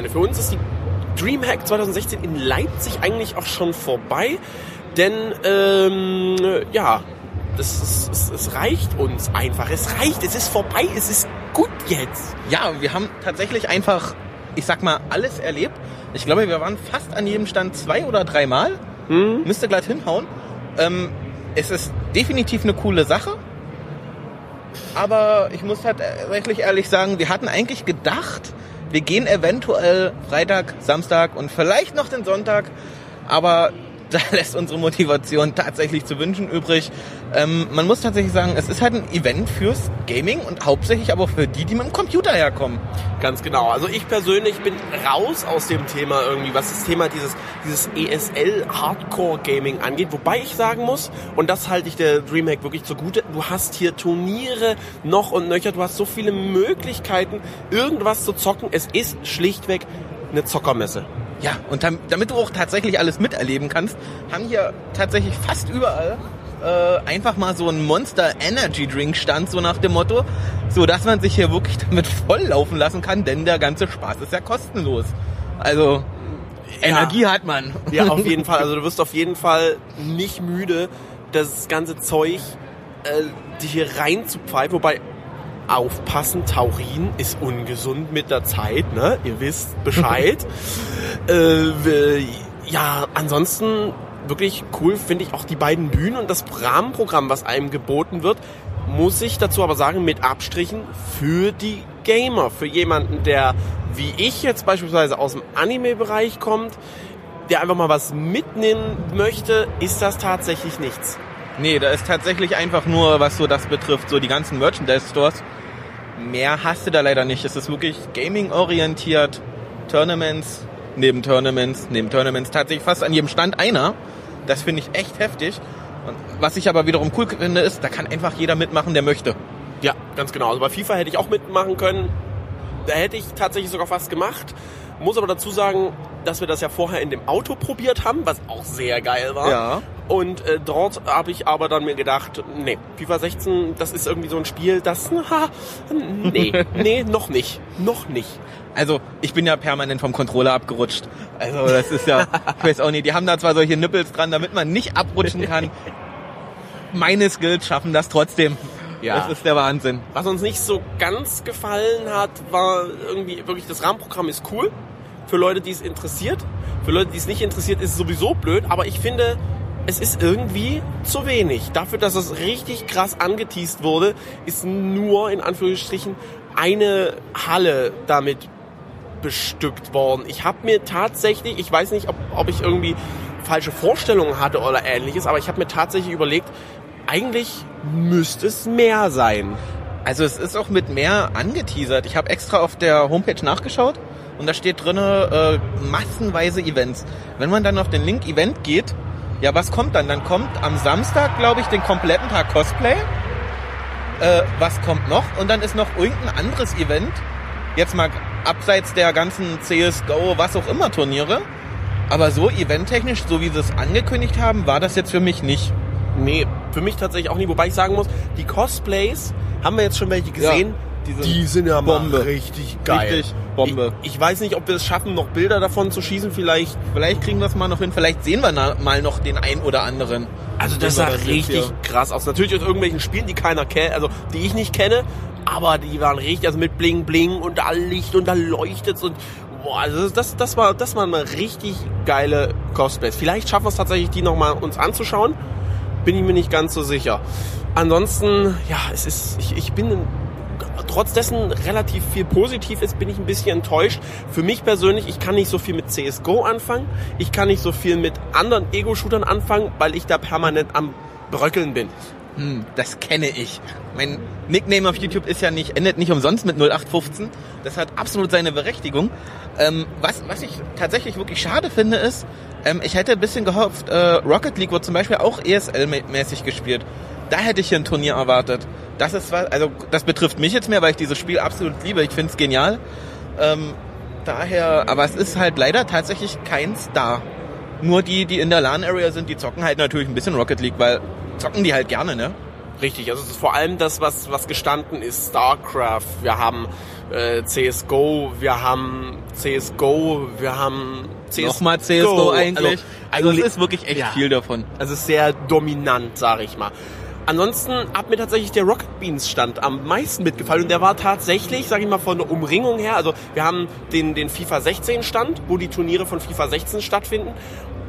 Freunde, 0.04 0.10
für 0.10 0.20
uns 0.20 0.40
ist 0.40 0.52
die 0.52 1.22
Dreamhack 1.22 1.68
2016 1.68 2.24
in 2.24 2.36
Leipzig 2.36 3.00
eigentlich 3.02 3.36
auch 3.36 3.46
schon 3.46 3.74
vorbei. 3.74 4.38
Denn, 4.98 5.14
ähm, 5.44 6.38
ja, 6.72 7.02
das 7.58 8.10
es, 8.12 8.32
es 8.32 8.56
reicht 8.56 8.98
uns 8.98 9.32
einfach. 9.34 9.70
Es 9.70 10.00
reicht, 10.00 10.24
es 10.24 10.36
ist 10.36 10.50
vorbei, 10.50 10.88
es 10.96 11.10
ist 11.10 11.28
gut 11.54 11.70
jetzt. 11.88 12.36
Ja, 12.50 12.72
wir 12.80 12.94
haben 12.94 13.10
tatsächlich 13.24 13.70
einfach, 13.70 14.14
ich 14.56 14.66
sag 14.66 14.84
mal, 14.84 15.00
alles 15.10 15.40
erlebt. 15.40 15.74
Ich 16.14 16.26
glaube, 16.26 16.48
wir 16.48 16.60
waren 16.60 16.78
fast 16.78 17.16
an 17.16 17.26
jedem 17.26 17.48
Stand 17.48 17.76
zwei 17.76 18.06
oder 18.06 18.24
dreimal. 18.24 18.80
Müsste 19.46 19.68
glatt 19.68 19.86
hinhauen. 19.86 20.28
Ähm, 20.78 21.10
es 21.56 21.72
ist 21.72 21.92
definitiv 22.16 22.64
eine 22.64 22.74
coole 22.74 23.06
Sache. 23.06 23.38
Aber 24.96 25.50
ich 25.54 25.64
muss 25.64 25.82
tatsächlich 25.82 26.60
ehrlich 26.60 26.90
sagen, 26.90 27.20
wir 27.20 27.30
hatten 27.30 27.48
eigentlich 27.48 27.86
gedacht, 27.86 28.54
wir 28.94 29.02
gehen 29.02 29.26
eventuell 29.26 30.12
Freitag, 30.30 30.76
Samstag 30.80 31.36
und 31.36 31.52
vielleicht 31.52 31.96
noch 31.96 32.10
den 32.10 32.24
Sonntag. 32.24 32.66
Aber 33.28 33.72
da 34.14 34.20
lässt 34.32 34.56
unsere 34.56 34.80
Motivation 34.80 35.56
tatsächlich 35.56 36.06
zu 36.06 36.20
wünschen 36.20 36.50
übrig. 36.50 36.92
Ähm, 37.34 37.68
man 37.72 37.88
muss 37.88 38.02
tatsächlich 38.02 38.34
sagen, 38.34 38.54
es 38.56 38.70
ist 38.70 38.82
halt 38.82 38.94
ein 38.94 39.12
Event 39.12 39.50
fürs 39.50 39.92
Gaming 40.08 40.40
und 40.40 40.66
hauptsächlich 40.66 41.12
aber 41.12 41.28
für 41.28 41.48
die, 41.48 41.66
die 41.66 41.76
mit 41.76 41.88
dem 41.88 41.94
Computer 41.94 42.32
herkommen. 42.32 42.80
Ganz 43.22 43.42
genau. 43.42 43.70
Also 43.70 43.88
ich 43.88 44.08
persönlich 44.08 44.56
bin 44.60 44.74
raus 45.06 45.46
aus 45.46 45.68
dem 45.68 45.86
Thema 45.88 46.22
irgendwie, 46.24 46.54
was 46.54 46.70
das 46.70 46.84
Thema 46.84 47.10
dieses, 47.10 47.36
dieses 47.66 47.90
ESL 47.96 48.68
Hardcore 48.70 49.40
Gaming 49.40 49.80
angeht. 49.80 50.10
Wobei 50.12 50.40
ich 50.40 50.56
sagen 50.56 50.84
muss, 50.84 51.10
und 51.36 51.50
das 51.50 51.70
halte 51.70 51.88
ich 51.88 51.96
der 51.96 52.20
Dreamhack 52.20 52.64
wirklich 52.64 52.84
zugute, 52.84 53.24
du 53.34 53.46
hast 53.46 53.74
hier 53.76 53.96
Turniere 53.96 54.76
noch 55.04 55.32
und 55.32 55.48
nöcher, 55.48 55.72
du 55.72 55.82
hast 55.82 55.98
so 55.98 56.06
viele 56.06 56.32
Möglichkeiten, 56.32 57.42
irgendwas 57.72 58.26
zu 58.26 58.34
zocken. 58.34 58.70
Es 58.72 58.88
ist 58.94 59.18
schlichtweg 59.26 59.86
eine 60.32 60.44
Zockermesse. 60.44 61.06
Ja, 61.44 61.52
und 61.70 61.84
dam- 61.84 62.00
damit 62.10 62.32
du 62.32 62.36
auch 62.36 62.50
tatsächlich 62.50 62.98
alles 62.98 63.20
miterleben 63.20 63.70
kannst, 63.70 63.96
haben 64.32 64.46
hier 64.46 64.74
tatsächlich 64.94 65.36
fast 65.36 65.70
überall 65.70 66.18
äh, 66.64 67.08
einfach 67.10 67.38
mal 67.38 67.56
so 67.56 67.70
ein 67.70 67.86
Monster 67.86 68.32
Energy 68.40 68.88
Drink 68.88 69.16
stand, 69.18 69.52
so 69.52 69.60
nach 69.60 69.78
dem 69.78 69.92
Motto, 69.92 70.24
so 70.70 70.86
dass 70.86 71.04
man 71.04 71.20
sich 71.20 71.36
hier 71.36 71.52
wirklich 71.52 71.78
damit 71.78 72.08
volllaufen 72.08 72.78
lassen 72.78 73.02
kann, 73.02 73.26
denn 73.26 73.44
der 73.46 73.60
ganze 73.60 73.88
Spaß 73.88 74.18
ist 74.24 74.32
ja 74.32 74.40
kostenlos. 74.40 75.06
Also 75.60 76.04
Energie 76.82 77.26
hat 77.28 77.44
man. 77.46 77.74
Ja, 77.92 78.08
auf 78.08 78.26
jeden 78.26 78.46
Fall. 78.46 78.60
Also 78.60 78.76
du 78.76 78.84
wirst 78.84 79.00
auf 79.02 79.14
jeden 79.14 79.36
Fall 79.36 79.76
nicht 79.98 80.42
müde, 80.42 80.88
das 81.34 81.68
ganze 81.68 81.98
Zeug 81.98 82.40
äh, 83.04 83.24
die 83.62 83.68
hier 83.68 83.88
rein 84.00 84.28
zu 84.28 84.40
pfeifen. 84.40 84.74
Wobei, 84.74 85.02
aufpassen, 85.68 86.46
Taurin 86.46 87.10
ist 87.18 87.38
ungesund 87.42 88.12
mit 88.12 88.30
der 88.30 88.44
Zeit, 88.44 88.94
ne? 88.94 89.18
Ihr 89.24 89.40
wisst 89.40 89.82
Bescheid. 89.84 90.46
äh, 91.28 92.20
ja, 92.66 93.08
ansonsten 93.14 93.94
wirklich 94.28 94.64
cool 94.82 94.96
finde 94.96 95.26
ich 95.26 95.34
auch 95.34 95.44
die 95.44 95.56
beiden 95.56 95.90
Bühnen 95.90 96.18
und 96.18 96.30
das 96.30 96.46
Rahmenprogramm, 96.62 97.30
was 97.30 97.46
einem 97.46 97.72
geboten 97.72 98.24
wird, 98.24 98.38
muss 98.88 99.22
ich 99.22 99.38
dazu 99.38 99.64
aber 99.64 99.76
sagen, 99.76 100.04
mit 100.04 100.24
Abstrichen 100.24 100.82
für 101.20 101.52
die 101.52 101.84
Gamer, 102.04 102.50
für 102.50 102.66
jemanden, 102.66 103.24
der 103.24 103.56
wie 103.96 104.14
ich 104.18 104.44
jetzt 104.44 104.66
beispielsweise 104.66 105.20
aus 105.20 105.34
dem 105.34 105.44
Anime-Bereich 105.56 106.40
kommt, 106.40 106.78
der 107.50 107.62
einfach 107.62 107.76
mal 107.76 107.90
was 107.90 108.14
mitnehmen 108.14 108.98
möchte, 109.14 109.68
ist 109.80 110.02
das 110.02 110.18
tatsächlich 110.18 110.80
nichts. 110.80 111.18
Nee, 111.60 111.80
da 111.80 111.90
ist 111.90 112.08
tatsächlich 112.08 112.56
einfach 112.56 112.86
nur, 112.86 113.20
was 113.20 113.38
so 113.38 113.46
das 113.46 113.68
betrifft, 113.68 114.10
so 114.10 114.20
die 114.20 114.28
ganzen 114.28 114.58
Merchandise-Stores. 114.58 115.44
Mehr 116.20 116.64
hast 116.64 116.88
du 116.88 116.92
da 116.92 117.02
leider 117.02 117.26
nicht. 117.26 117.46
Es 117.46 117.56
ist 117.56 117.70
wirklich 117.70 117.98
Gaming-orientiert, 118.14 119.42
Tournaments, 119.88 120.66
neben 120.96 121.22
Tournaments, 121.22 121.88
neben 121.92 122.10
Tournaments, 122.10 122.50
tatsächlich 122.50 122.84
fast 122.84 123.04
an 123.04 123.14
jedem 123.14 123.28
Stand 123.28 123.60
einer. 123.60 123.94
Das 124.48 124.64
finde 124.64 124.82
ich 124.82 124.98
echt 124.98 125.20
heftig. 125.20 125.60
Und 126.08 126.16
was 126.40 126.58
ich 126.58 126.70
aber 126.70 126.86
wiederum 126.86 127.12
cool 127.18 127.28
finde, 127.28 127.62
ist, 127.62 127.84
da 127.84 127.90
kann 127.90 128.08
einfach 128.08 128.34
jeder 128.34 128.56
mitmachen, 128.56 128.94
der 128.94 129.04
möchte. 129.04 129.36
Ja, 129.82 129.94
ganz 130.16 130.32
genau. 130.32 130.50
Also 130.50 130.60
bei 130.60 130.70
FIFA 130.70 130.96
hätte 130.96 131.10
ich 131.10 131.18
auch 131.18 131.30
mitmachen 131.30 131.78
können. 131.78 132.10
Da 132.88 132.94
hätte 132.94 133.16
ich 133.16 133.26
tatsächlich 133.36 133.72
sogar 133.72 133.88
fast 133.88 134.10
gemacht. 134.10 134.54
Muss 135.00 135.18
aber 135.18 135.28
dazu 135.28 135.52
sagen, 135.52 135.94
dass 136.26 136.40
wir 136.40 136.48
das 136.48 136.62
ja 136.62 136.70
vorher 136.70 137.02
in 137.02 137.10
dem 137.10 137.28
Auto 137.28 137.56
probiert 137.56 138.06
haben, 138.06 138.26
was 138.26 138.42
auch 138.48 138.64
sehr 138.64 139.02
geil 139.02 139.36
war. 139.36 139.50
Ja. 139.50 139.82
Und 140.14 140.46
äh, 140.46 140.60
dort 140.64 141.02
habe 141.08 141.32
ich 141.32 141.48
aber 141.48 141.68
dann 141.68 141.86
mir 141.86 141.96
gedacht, 141.96 142.44
nee, 142.56 142.78
FIFA 142.98 143.18
16, 143.18 143.74
das 143.80 143.92
ist 143.94 144.06
irgendwie 144.06 144.30
so 144.30 144.38
ein 144.38 144.46
Spiel, 144.46 144.80
das, 144.80 145.10
ha, 145.32 145.50
nee, 146.32 146.54
nee, 146.76 147.04
noch 147.04 147.30
nicht, 147.30 147.60
noch 147.80 148.08
nicht. 148.10 148.30
Also, 148.76 149.02
ich 149.22 149.34
bin 149.34 149.48
ja 149.48 149.56
permanent 149.56 150.02
vom 150.02 150.12
Controller 150.12 150.54
abgerutscht. 150.54 151.06
Also, 151.40 151.66
das 151.66 151.90
ist 151.90 152.06
ja, 152.06 152.28
ich 152.60 152.64
weiß 152.64 152.82
auch 152.82 152.92
nicht, 152.92 153.08
die 153.08 153.14
haben 153.14 153.26
da 153.26 153.40
zwar 153.40 153.56
solche 153.56 153.76
Nippels 153.76 154.12
dran, 154.12 154.30
damit 154.30 154.54
man 154.54 154.72
nicht 154.72 154.96
abrutschen 154.96 155.42
kann. 155.42 155.72
Meine 156.94 157.28
Skills 157.32 157.66
schaffen 157.66 157.92
das 157.92 158.08
trotzdem. 158.08 158.56
Ja. 159.02 159.16
Das 159.16 159.32
ist 159.32 159.46
der 159.46 159.56
Wahnsinn. 159.56 160.00
Was 160.14 160.28
uns 160.28 160.44
nicht 160.44 160.60
so 160.60 160.84
ganz 161.00 161.44
gefallen 161.44 162.08
hat, 162.08 162.30
war 162.52 162.86
irgendwie 163.08 163.38
wirklich, 163.48 163.66
das 163.66 163.82
Rahmenprogramm 163.82 164.30
ist 164.30 164.44
cool. 164.52 164.72
Für 165.26 165.38
Leute, 165.38 165.60
die 165.60 165.72
es 165.72 165.82
interessiert. 165.82 166.46
Für 166.86 166.92
Leute, 166.92 167.10
die 167.10 167.18
es 167.18 167.26
nicht 167.26 167.42
interessiert, 167.42 167.82
ist 167.82 167.92
es 167.92 167.98
sowieso 167.98 168.36
blöd. 168.36 168.66
Aber 168.70 168.86
ich 168.86 169.00
finde, 169.00 169.40
es 169.86 170.00
ist 170.00 170.22
irgendwie 170.22 170.82
zu 171.04 171.26
wenig. 171.26 171.72
Dafür, 171.74 172.00
dass 172.00 172.16
es 172.16 172.38
richtig 172.38 172.88
krass 172.88 173.20
angeteased 173.20 173.84
wurde, 173.84 174.16
ist 174.46 174.66
nur 174.66 175.32
in 175.32 175.42
Anführungsstrichen 175.42 176.16
eine 176.56 177.16
Halle 177.48 177.92
damit 178.08 178.38
bestückt 179.22 179.94
worden. 179.94 180.24
Ich 180.28 180.44
habe 180.44 180.60
mir 180.64 180.84
tatsächlich, 180.84 181.58
ich 181.58 181.72
weiß 181.72 181.92
nicht, 181.92 182.08
ob, 182.08 182.16
ob 182.36 182.50
ich 182.50 182.62
irgendwie 182.62 182.96
falsche 183.44 183.72
Vorstellungen 183.72 184.40
hatte 184.40 184.60
oder 184.60 184.86
ähnliches, 184.86 185.28
aber 185.28 185.38
ich 185.38 185.48
habe 185.48 185.60
mir 185.60 185.68
tatsächlich 185.68 186.14
überlegt, 186.14 186.50
eigentlich 187.08 187.50
müsste 187.94 188.48
es 188.48 188.66
mehr 188.66 189.12
sein. 189.12 189.58
Also 190.06 190.24
es 190.24 190.38
ist 190.38 190.56
auch 190.58 190.70
mit 190.70 190.90
mehr 190.90 191.32
angeteasert. 191.34 192.06
Ich 192.06 192.16
habe 192.16 192.30
extra 192.30 192.60
auf 192.60 192.76
der 192.76 193.10
Homepage 193.10 193.44
nachgeschaut 193.44 193.96
und 194.38 194.48
da 194.48 194.54
steht 194.54 194.84
drinne 194.84 195.60
äh, 195.82 195.86
massenweise 195.86 196.62
Events. 196.62 197.06
Wenn 197.38 197.50
man 197.50 197.64
dann 197.64 197.78
auf 197.78 197.90
den 197.90 198.04
Link 198.04 198.28
Event 198.28 198.64
geht, 198.64 198.94
ja, 199.42 199.54
was 199.54 199.72
kommt 199.72 199.96
dann? 199.96 200.08
Dann 200.08 200.24
kommt 200.24 200.50
am 200.62 200.78
Samstag, 200.78 201.38
glaube 201.38 201.62
ich, 201.62 201.68
den 201.68 201.82
kompletten 201.84 202.30
Tag 202.30 202.52
Cosplay. 202.54 202.96
Äh, 204.20 204.42
was 204.60 204.80
kommt 204.82 205.10
noch? 205.10 205.24
Und 205.40 205.50
dann 205.50 205.62
ist 205.62 205.76
noch 205.76 205.88
irgendein 205.98 206.38
anderes 206.38 206.74
Event. 206.76 207.12
Jetzt 207.76 207.96
mal 207.96 208.10
abseits 208.46 208.94
der 208.94 209.12
ganzen 209.14 209.60
CSGO, 209.62 210.38
was 210.38 210.56
auch 210.56 210.68
immer 210.68 210.92
Turniere. 210.92 211.42
Aber 212.10 212.32
so 212.32 212.50
eventtechnisch, 212.50 213.24
so 213.28 213.42
wie 213.42 213.50
sie 213.50 213.60
es 213.60 213.72
angekündigt 213.72 214.40
haben, 214.40 214.68
war 214.68 214.80
das 214.80 214.96
jetzt 214.96 215.12
für 215.12 215.20
mich 215.20 215.42
nicht. 215.42 215.74
Nee, 216.18 216.46
für 216.72 216.82
mich 216.82 216.96
tatsächlich 216.96 217.30
auch 217.30 217.38
nie. 217.38 217.48
Wobei 217.48 217.68
ich 217.68 217.74
sagen 217.74 217.96
muss, 217.96 218.08
die 218.38 218.44
Cosplays, 218.44 219.34
haben 219.64 219.78
wir 219.78 219.84
jetzt 219.84 219.98
schon 219.98 220.10
welche 220.10 220.32
gesehen? 220.32 220.76
Die 221.08 221.14
sind 221.14 221.26
die 221.26 221.46
sind 221.46 221.68
ja 221.68 221.82
Bombe. 221.82 222.18
mal 222.18 222.22
richtig 222.22 222.78
geil. 222.84 223.14
Richtig 223.14 223.36
Bombe. 223.56 223.94
Ich, 224.02 224.14
ich 224.14 224.20
weiß 224.20 224.40
nicht, 224.42 224.56
ob 224.56 224.68
wir 224.68 224.76
es 224.76 224.86
schaffen, 224.86 225.14
noch 225.14 225.28
Bilder 225.28 225.60
davon 225.60 225.92
zu 225.92 226.02
schießen. 226.02 226.32
Vielleicht. 226.32 226.78
Vielleicht 226.94 227.22
kriegen 227.22 227.40
wir 227.40 227.48
es 227.48 227.56
mal 227.56 227.68
noch 227.68 227.80
hin. 227.80 227.92
Vielleicht 227.92 228.24
sehen 228.24 228.42
wir 228.42 228.52
na, 228.52 228.76
mal 228.76 229.02
noch 229.02 229.20
den 229.20 229.38
ein 229.38 229.62
oder 229.62 229.84
anderen. 229.84 230.28
Also 230.58 230.78
das 230.78 230.96
sah 230.96 231.08
richtig 231.08 231.64
krass 231.82 232.12
aus. 232.12 232.26
Natürlich 232.26 232.56
aus 232.56 232.62
irgendwelchen 232.62 233.00
Spielen, 233.00 233.28
die 233.28 233.34
keiner 233.34 233.66
kennt, 233.66 233.94
also 233.94 234.10
die 234.34 234.40
ich 234.40 234.54
nicht 234.54 234.74
kenne, 234.74 235.04
aber 235.46 235.78
die 235.78 236.00
waren 236.00 236.18
richtig, 236.18 236.48
also 236.48 236.58
mit 236.58 236.78
Bling 236.78 237.06
Bling 237.06 237.42
und 237.42 237.58
da 237.58 237.72
Licht 237.72 238.16
und 238.16 238.28
da 238.28 238.34
leuchtet's 238.34 239.04
und 239.04 239.16
boah, 239.64 239.80
also 239.80 240.10
das, 240.10 240.36
das 240.36 240.58
war, 240.58 240.74
das 240.74 240.96
waren 240.96 241.10
mal 241.10 241.24
richtig 241.24 241.76
geile 242.06 242.54
Cosplays. 242.74 243.16
Vielleicht 243.16 243.50
schaffen 243.50 243.66
wir 243.66 243.70
es 243.70 243.76
tatsächlich, 243.76 244.10
die 244.10 244.22
noch 244.22 244.36
mal 244.36 244.52
uns 244.52 244.78
anzuschauen. 244.78 245.34
Bin 246.06 246.16
ich 246.16 246.24
mir 246.24 246.34
nicht 246.34 246.52
ganz 246.52 246.74
so 246.74 246.84
sicher. 246.84 247.22
Ansonsten, 247.76 248.56
ja, 248.70 248.78
es 248.94 249.06
ist, 249.06 249.38
ich, 249.40 249.58
ich 249.58 249.74
bin 249.74 250.02
trotz 250.88 251.14
dessen 251.14 251.52
relativ 251.52 252.04
viel 252.14 252.26
positiv 252.26 252.82
ist, 252.82 253.00
bin 253.00 253.10
ich 253.10 253.18
ein 253.18 253.26
bisschen 253.26 253.58
enttäuscht. 253.58 254.00
Für 254.32 254.44
mich 254.44 254.64
persönlich, 254.64 255.08
ich 255.08 255.20
kann 255.20 255.36
nicht 255.36 255.50
so 255.50 255.58
viel 255.58 255.76
mit 255.76 255.92
CSGO 255.92 256.44
anfangen. 256.44 256.88
Ich 257.18 257.32
kann 257.32 257.48
nicht 257.48 257.62
so 257.62 257.72
viel 257.72 257.98
mit 257.98 258.14
anderen 258.34 258.66
Ego-Shootern 258.72 259.24
anfangen, 259.24 259.72
weil 259.80 259.96
ich 259.96 260.06
da 260.06 260.18
permanent 260.18 260.76
am 260.76 260.94
Bröckeln 261.32 261.74
bin. 261.74 261.90
Hm, 262.36 262.66
das 262.76 263.00
kenne 263.00 263.30
ich. 263.30 263.62
Mein 263.96 264.18
Nickname 264.48 264.90
auf 264.90 264.96
YouTube 264.96 265.28
ist 265.28 265.42
ja 265.42 265.52
nicht, 265.52 265.78
endet 265.78 265.98
nicht 265.98 266.12
umsonst 266.12 266.46
mit 266.46 266.58
0815. 266.58 267.30
Das 267.64 267.78
hat 267.78 267.90
absolut 267.96 268.32
seine 268.32 268.52
Berechtigung. 268.52 269.12
Ähm, 269.60 269.86
was, 270.02 270.24
was 270.28 270.42
ich 270.42 270.52
tatsächlich 270.76 271.16
wirklich 271.18 271.40
schade 271.42 271.70
finde, 271.70 271.98
ist, 271.98 272.26
ähm, 272.66 272.82
ich 272.84 272.96
hätte 272.96 273.12
ein 273.12 273.20
bisschen 273.20 273.46
gehofft, 273.46 273.90
äh, 273.90 273.96
Rocket 273.96 274.58
League 274.58 274.72
wird 274.72 274.84
zum 274.84 274.96
Beispiel 274.96 275.18
auch 275.18 275.42
ESL-mäßig 275.42 276.44
gespielt. 276.44 276.84
Da 277.30 277.38
hätte 277.38 277.62
ich 277.62 277.70
hier 277.70 277.78
ein 277.78 277.86
Turnier 277.86 278.16
erwartet. 278.16 278.68
Das 278.98 279.14
ist 279.14 279.32
was, 279.32 279.46
also 279.52 279.72
das 279.92 280.04
betrifft 280.04 280.40
mich 280.40 280.54
jetzt 280.54 280.70
mehr, 280.70 280.82
weil 280.82 280.92
ich 280.92 280.98
dieses 280.98 281.18
Spiel 281.18 281.40
absolut 281.40 281.84
liebe. 281.84 282.04
Ich 282.04 282.12
finde 282.12 282.32
es 282.32 282.38
genial. 282.38 282.80
Ähm, 283.40 283.74
daher, 284.26 284.90
aber 284.90 285.06
es 285.06 285.16
ist 285.16 285.38
halt 285.38 285.58
leider 285.58 285.86
tatsächlich 285.86 286.38
kein 286.44 286.76
Star. 286.76 287.22
Nur 287.82 288.02
die, 288.02 288.26
die 288.26 288.40
in 288.40 288.50
der 288.50 288.62
LAN-Area 288.62 289.12
sind, 289.12 289.30
die 289.30 289.38
zocken 289.38 289.64
halt 289.64 289.78
natürlich 289.78 290.08
ein 290.08 290.16
bisschen 290.16 290.36
Rocket 290.36 290.62
League, 290.62 290.76
weil 290.78 291.02
zocken 291.38 291.64
die 291.64 291.74
halt 291.74 291.88
gerne, 291.88 292.16
ne? 292.16 292.32
Richtig, 292.82 293.10
also 293.12 293.24
es 293.24 293.30
ist 293.30 293.38
vor 293.38 293.54
allem 293.54 293.78
das, 293.78 294.02
was, 294.02 294.30
was 294.30 294.48
gestanden 294.48 295.02
ist. 295.02 295.30
StarCraft, 295.30 296.06
wir 296.22 296.38
haben 296.38 296.68
äh, 297.12 297.44
CSGO, 297.44 298.34
wir 298.40 298.62
haben 298.62 299.20
CSGO, 299.34 300.28
wir 300.38 300.58
haben 300.58 301.08
CSGO. 301.30 301.48
Nochmal 301.48 301.80
CSGO 301.80 302.32
eigentlich. 302.32 302.82
Also, 303.12 303.30
eigentlich 303.30 303.46
es 303.46 303.54
ist 303.54 303.60
wirklich 303.60 303.88
echt 303.88 304.00
ja. 304.00 304.08
viel 304.08 304.30
davon. 304.30 304.66
Also 304.80 304.94
es 304.94 305.00
ist 305.00 305.06
sehr 305.06 305.34
dominant, 305.34 306.18
sage 306.18 306.44
ich 306.44 306.58
mal. 306.58 306.72
Ansonsten 307.26 307.72
hat 307.94 308.10
mir 308.10 308.18
tatsächlich 308.18 308.52
der 308.52 308.64
Rocket 308.64 309.00
Beans 309.00 309.30
Stand 309.30 309.64
am 309.64 309.88
meisten 309.88 310.24
mitgefallen 310.24 310.64
und 310.64 310.70
der 310.70 310.82
war 310.82 310.98
tatsächlich, 310.98 311.68
sage 311.70 311.84
ich 311.84 311.90
mal, 311.90 312.00
von 312.00 312.18
der 312.18 312.30
Umringung 312.30 312.80
her. 312.80 312.98
Also 312.98 313.14
wir 313.34 313.46
haben 313.46 313.70
den, 313.94 314.14
den 314.14 314.28
FIFA 314.28 314.60
16 314.60 315.04
Stand, 315.04 315.42
wo 315.48 315.58
die 315.58 315.70
Turniere 315.70 316.06
von 316.06 316.20
FIFA 316.20 316.50
16 316.50 316.82
stattfinden. 316.82 317.34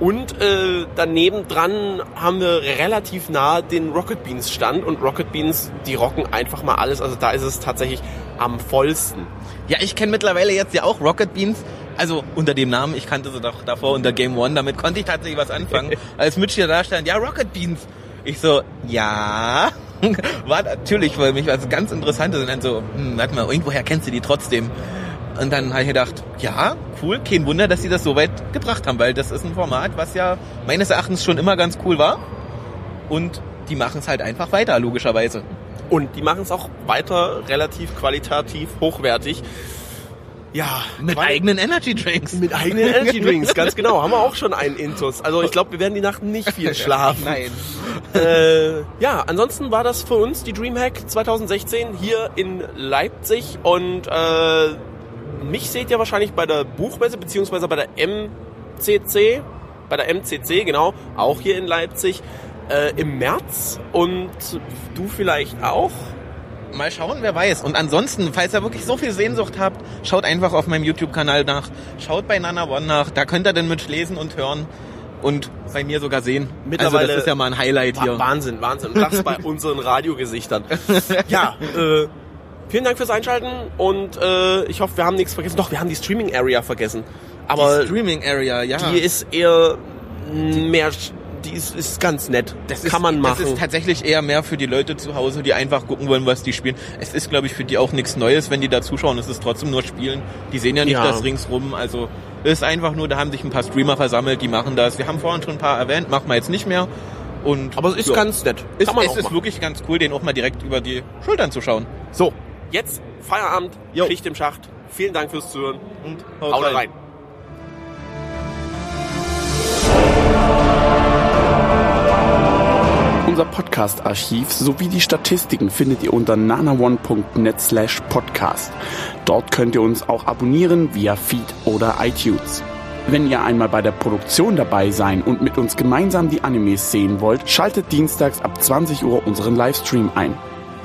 Und 0.01 0.41
äh, 0.41 0.87
daneben 0.97 1.47
dran 1.47 2.03
haben 2.17 2.41
wir 2.41 2.63
relativ 2.63 3.29
nah 3.29 3.63
den 3.63 3.91
Rocket 3.93 4.25
Beans 4.25 4.53
Stand 4.53 4.85
und 4.85 5.01
Rocket 5.01 5.31
Beans, 5.33 5.71
die 5.87 5.95
rocken 5.95 6.27
einfach 6.33 6.63
mal 6.63 6.75
alles. 6.75 7.01
Also 7.01 7.17
da 7.19 7.31
ist 7.31 7.43
es 7.43 7.61
tatsächlich 7.61 8.01
am 8.39 8.59
vollsten. 8.59 9.27
Ja, 9.69 9.79
ich 9.81 9.95
kenne 9.95 10.11
mittlerweile 10.11 10.53
jetzt 10.53 10.75
ja 10.75 10.83
auch 10.83 11.01
Rocket 11.01 11.33
Beans. 11.33 11.63
Also 11.97 12.25
unter 12.35 12.55
dem 12.55 12.71
Namen, 12.71 12.97
ich 12.97 13.07
kannte 13.07 13.31
sie 13.31 13.41
doch 13.41 13.63
davor 13.63 13.93
unter 13.93 14.13
Game 14.13 14.37
One, 14.37 14.55
damit 14.55 14.77
konnte 14.77 14.99
ich 14.99 15.07
tatsächlich 15.07 15.39
was 15.39 15.53
anfangen. 15.53 15.97
Als 16.19 16.37
Mitch 16.37 16.55
hier 16.55 16.67
da 16.67 16.83
stand, 16.83 17.07
ja, 17.07 17.17
Rocket 17.17 17.53
Beans. 17.53 17.87
Ich 18.25 18.41
so, 18.41 18.63
ja. 18.89 19.71
War 20.47 20.63
natürlich 20.63 21.15
für 21.15 21.33
mich 21.33 21.47
was 21.47 21.69
ganz 21.69 21.93
Interessantes. 21.93 22.41
Und 22.41 22.49
dann 22.49 22.61
so, 22.61 22.83
hm, 22.97 23.17
warte 23.17 23.35
mal, 23.35 23.47
irgendwoher 23.47 23.85
kennst 23.85 24.09
du 24.09 24.11
die 24.11 24.21
trotzdem. 24.21 24.71
Und 25.41 25.53
dann 25.53 25.73
habe 25.73 25.83
ich 25.83 25.89
gedacht, 25.89 26.23
ja, 26.39 26.77
cool, 27.03 27.21
kein 27.21 27.45
Wunder, 27.47 27.67
dass 27.67 27.83
sie 27.83 27.89
das 27.89 28.05
so 28.05 28.15
weit 28.15 28.53
gebracht 28.53 28.87
haben, 28.87 28.99
weil 28.99 29.15
das 29.15 29.31
ist 29.31 29.45
ein 29.45 29.55
Format, 29.55 29.97
was 29.97 30.15
ja 30.15 30.39
meines 30.67 30.91
Erachtens 30.91 31.25
schon 31.25 31.39
immer 31.39 31.57
ganz 31.57 31.79
cool 31.85 31.99
war. 31.99 32.19
Und 33.09 33.43
die 33.69 33.77
machen 33.77 33.99
es 33.99 34.09
halt 34.09 34.23
einfach 34.23 34.53
weiter, 34.53 34.79
logischerweise. 34.79 35.43
Und 35.91 36.17
die 36.17 36.23
machen 36.23 36.43
es 36.43 36.51
auch 36.51 36.69
weiter 36.87 37.43
relativ 37.49 37.95
qualitativ 37.97 38.69
hochwertig. 38.81 39.43
Ja, 40.53 40.85
Mit 41.01 41.19
eigenen 41.19 41.59
Energy 41.59 41.97
Drinks. 41.97 42.35
Mit 42.35 42.55
eigenen 42.55 42.95
Energy 42.95 43.21
Drinks, 43.23 43.55
ganz 43.55 43.75
genau. 43.75 44.01
Haben 44.01 44.13
wir 44.13 44.21
auch 44.21 44.37
schon 44.37 44.55
einen 44.55 44.77
Intus. 44.77 45.21
Also 45.21 45.43
ich 45.43 45.51
glaube, 45.51 45.73
wir 45.73 45.81
werden 45.81 45.95
die 45.95 46.01
Nacht 46.01 46.23
nicht 46.23 46.53
viel 46.53 46.73
schlafen. 46.77 47.25
Nein. 47.25 47.51
Äh, 48.15 48.83
ja, 49.01 49.25
ansonsten 49.27 49.73
war 49.73 49.83
das 49.83 50.05
für 50.05 50.15
uns 50.15 50.45
die 50.45 50.53
Dreamhack 50.53 51.11
2016 51.11 51.99
hier 52.01 52.31
in 52.37 52.63
Leipzig 52.77 53.59
und 53.65 54.07
äh, 54.07 54.77
mich 55.45 55.71
seht 55.71 55.91
ihr 55.91 55.99
wahrscheinlich 55.99 56.33
bei 56.33 56.47
der 56.47 56.65
Buchmesse 56.65 57.17
beziehungsweise 57.17 57.69
bei 57.69 57.77
der 57.77 57.89
MCC, 57.97 59.43
bei 59.89 59.97
der 59.97 60.09
MCC, 60.15 60.65
genau, 60.65 60.95
auch 61.17 61.41
hier 61.41 61.57
in 61.59 61.67
Leipzig 61.67 62.23
äh, 62.69 62.93
im 62.97 63.19
März 63.19 63.79
und 63.93 64.31
du 64.95 65.09
vielleicht 65.09 65.63
auch. 65.63 65.93
Mal 66.73 66.91
schauen, 66.91 67.19
wer 67.21 67.33
weiß. 67.35 67.63
Und 67.63 67.77
ansonsten, 67.77 68.33
falls 68.33 68.53
ihr 68.53 68.63
wirklich 68.63 68.85
so 68.85 68.97
viel 68.97 69.13
Sehnsucht 69.13 69.61
habt, 69.61 69.81
schaut 70.03 70.25
einfach 70.25 70.53
auf 70.53 70.67
meinem 70.67 70.83
YouTube-Kanal 70.83 71.45
nach. 71.45 71.69
Schaut 72.01 72.27
bei 72.27 72.41
Nana 72.41 72.69
One 72.69 72.87
nach. 72.87 73.11
Da 73.11 73.27
könnt 73.27 73.47
ihr 73.47 73.53
den 73.53 73.69
mit 73.69 73.87
lesen 73.87 74.17
und 74.17 74.37
hören. 74.37 74.67
und 75.23 75.51
bei 75.73 75.83
mir 75.85 76.01
sogar 76.01 76.21
sehen. 76.23 76.49
Mittlerweile 76.67 76.99
also 76.99 77.13
das 77.13 77.23
ist 77.23 77.27
ja 77.27 77.35
mal 77.35 77.47
ein 77.47 77.59
Highlight 77.59 78.01
hier. 78.01 78.19
Wahnsinn, 78.19 78.61
Wahnsinn. 78.61 78.93
Und 78.93 79.01
das 79.01 79.23
bei 79.23 79.37
unseren 79.43 79.79
Radiogesichtern. 79.79 80.65
Ja, 81.29 81.57
äh, 81.77 82.07
vielen 82.69 82.85
Dank 82.85 82.97
fürs 82.97 83.11
Einschalten 83.11 83.49
und 83.79 84.17
äh, 84.21 84.65
ich 84.65 84.81
hoffe, 84.81 84.97
wir 84.97 85.05
haben 85.05 85.17
nichts 85.17 85.35
vergessen. 85.35 85.57
Doch, 85.57 85.71
wir 85.71 85.81
haben 85.81 85.89
die 85.89 85.97
Streaming 85.97 86.35
Area 86.35 86.63
vergessen. 86.63 87.05
Aber 87.49 87.81
die 87.81 87.87
Streaming 87.87 88.23
Area, 88.25 88.63
ja. 88.63 88.79
die 88.91 88.99
ist 88.99 89.27
eher 89.31 89.77
mehr, 90.33 90.91
die 91.45 91.53
ist, 91.53 91.77
ist 91.77 92.01
ganz 92.01 92.29
nett. 92.29 92.55
Das 92.69 92.83
kann 92.83 92.89
ist, 92.97 93.03
man 93.03 93.21
machen. 93.21 93.43
Das 93.43 93.51
ist 93.53 93.59
tatsächlich 93.59 94.05
eher 94.05 94.23
mehr 94.23 94.43
für 94.43 94.57
die 94.57 94.67
Leute 94.67 94.97
zu 94.97 95.15
Hause, 95.15 95.43
die 95.43 95.53
einfach 95.53 95.87
gucken 95.87 96.09
wollen, 96.09 96.25
was 96.27 96.43
die 96.43 96.53
spielen. 96.53 96.77
Es 97.01 97.13
ist, 97.13 97.29
glaube 97.31 97.47
ich, 97.47 97.53
für 97.55 97.65
die 97.65 97.77
auch 97.77 97.93
nichts 97.93 98.17
Neues, 98.17 98.51
wenn 98.51 98.61
die 98.61 98.69
da 98.69 98.81
zuschauen. 98.81 99.19
Es 99.19 99.29
ist 99.29 99.43
trotzdem 99.43 99.71
nur 99.71 99.83
Spielen. 99.83 100.23
Die 100.53 100.59
sehen 100.59 100.77
ja 100.77 100.85
nicht 100.85 100.95
Ja. 100.95 101.05
das 101.07 101.23
ringsrum. 101.23 101.75
Also 101.75 102.09
ist 102.45 102.63
einfach 102.65 102.95
nur, 102.95 103.09
da 103.09 103.17
haben 103.19 103.31
sich 103.31 103.45
ein 103.45 103.51
paar 103.51 103.63
Streamer 103.63 103.97
versammelt, 103.97 104.41
die 104.43 104.49
machen 104.49 104.77
das. 104.77 104.99
Wir 104.99 105.07
haben 105.07 105.19
vorhin 105.19 105.43
schon 105.43 105.55
ein 105.55 105.59
paar 105.59 105.79
erwähnt, 105.79 106.11
machen 106.11 106.29
wir 106.29 106.35
jetzt 106.35 106.51
nicht 106.51 106.67
mehr. 106.67 106.89
Und 107.45 107.77
Aber 107.77 107.91
es 107.91 107.97
ist 107.97 108.09
ja. 108.09 108.15
ganz 108.15 108.43
nett. 108.45 108.65
es, 108.79 108.87
kann 108.87 108.97
man 108.97 109.05
es 109.05 109.17
ist 109.17 109.25
machen. 109.25 109.35
wirklich 109.35 109.61
ganz 109.61 109.83
cool, 109.89 109.99
den 109.99 110.13
auch 110.15 110.23
mal 110.23 110.33
direkt 110.33 110.63
über 110.63 110.81
die 110.81 111.03
Schultern 111.25 111.51
zu 111.51 111.61
schauen. 111.61 111.85
So, 112.11 112.33
jetzt 112.71 113.03
Feierabend, 113.21 113.79
Jo. 113.93 114.07
Schicht 114.07 114.27
im 114.27 114.35
Schacht. 114.35 114.69
Vielen 114.89 115.13
Dank 115.13 115.31
fürs 115.31 115.51
Zuhören. 115.51 115.81
Und 116.05 116.25
Haut 116.41 116.75
rein. 116.75 116.91
Unser 123.27 123.47
Podcast-Archiv 123.47 124.53
sowie 124.53 124.87
die 124.87 125.01
Statistiken 125.01 125.69
findet 125.69 126.05
ihr 126.05 126.13
unter 126.13 126.37
nanaone.net 126.37 127.61
slash 127.61 128.01
podcast. 128.09 128.71
Dort 129.25 129.51
könnt 129.51 129.75
ihr 129.75 129.83
uns 129.83 130.09
auch 130.09 130.27
abonnieren 130.27 130.95
via 130.95 131.17
Feed 131.17 131.43
oder 131.65 131.97
iTunes. 132.01 132.63
Wenn 133.09 133.29
ihr 133.29 133.43
einmal 133.43 133.69
bei 133.69 133.83
der 133.83 133.91
Produktion 133.91 134.55
dabei 134.55 134.91
sein 134.91 135.21
und 135.21 135.43
mit 135.43 135.59
uns 135.59 135.75
gemeinsam 135.75 136.31
die 136.31 136.43
Animes 136.45 136.93
sehen 136.93 137.21
wollt, 137.21 137.51
schaltet 137.51 137.91
dienstags 137.91 138.41
ab 138.41 138.63
20 138.63 139.03
Uhr 139.03 139.27
unseren 139.27 139.57
Livestream 139.57 140.13
ein. 140.15 140.39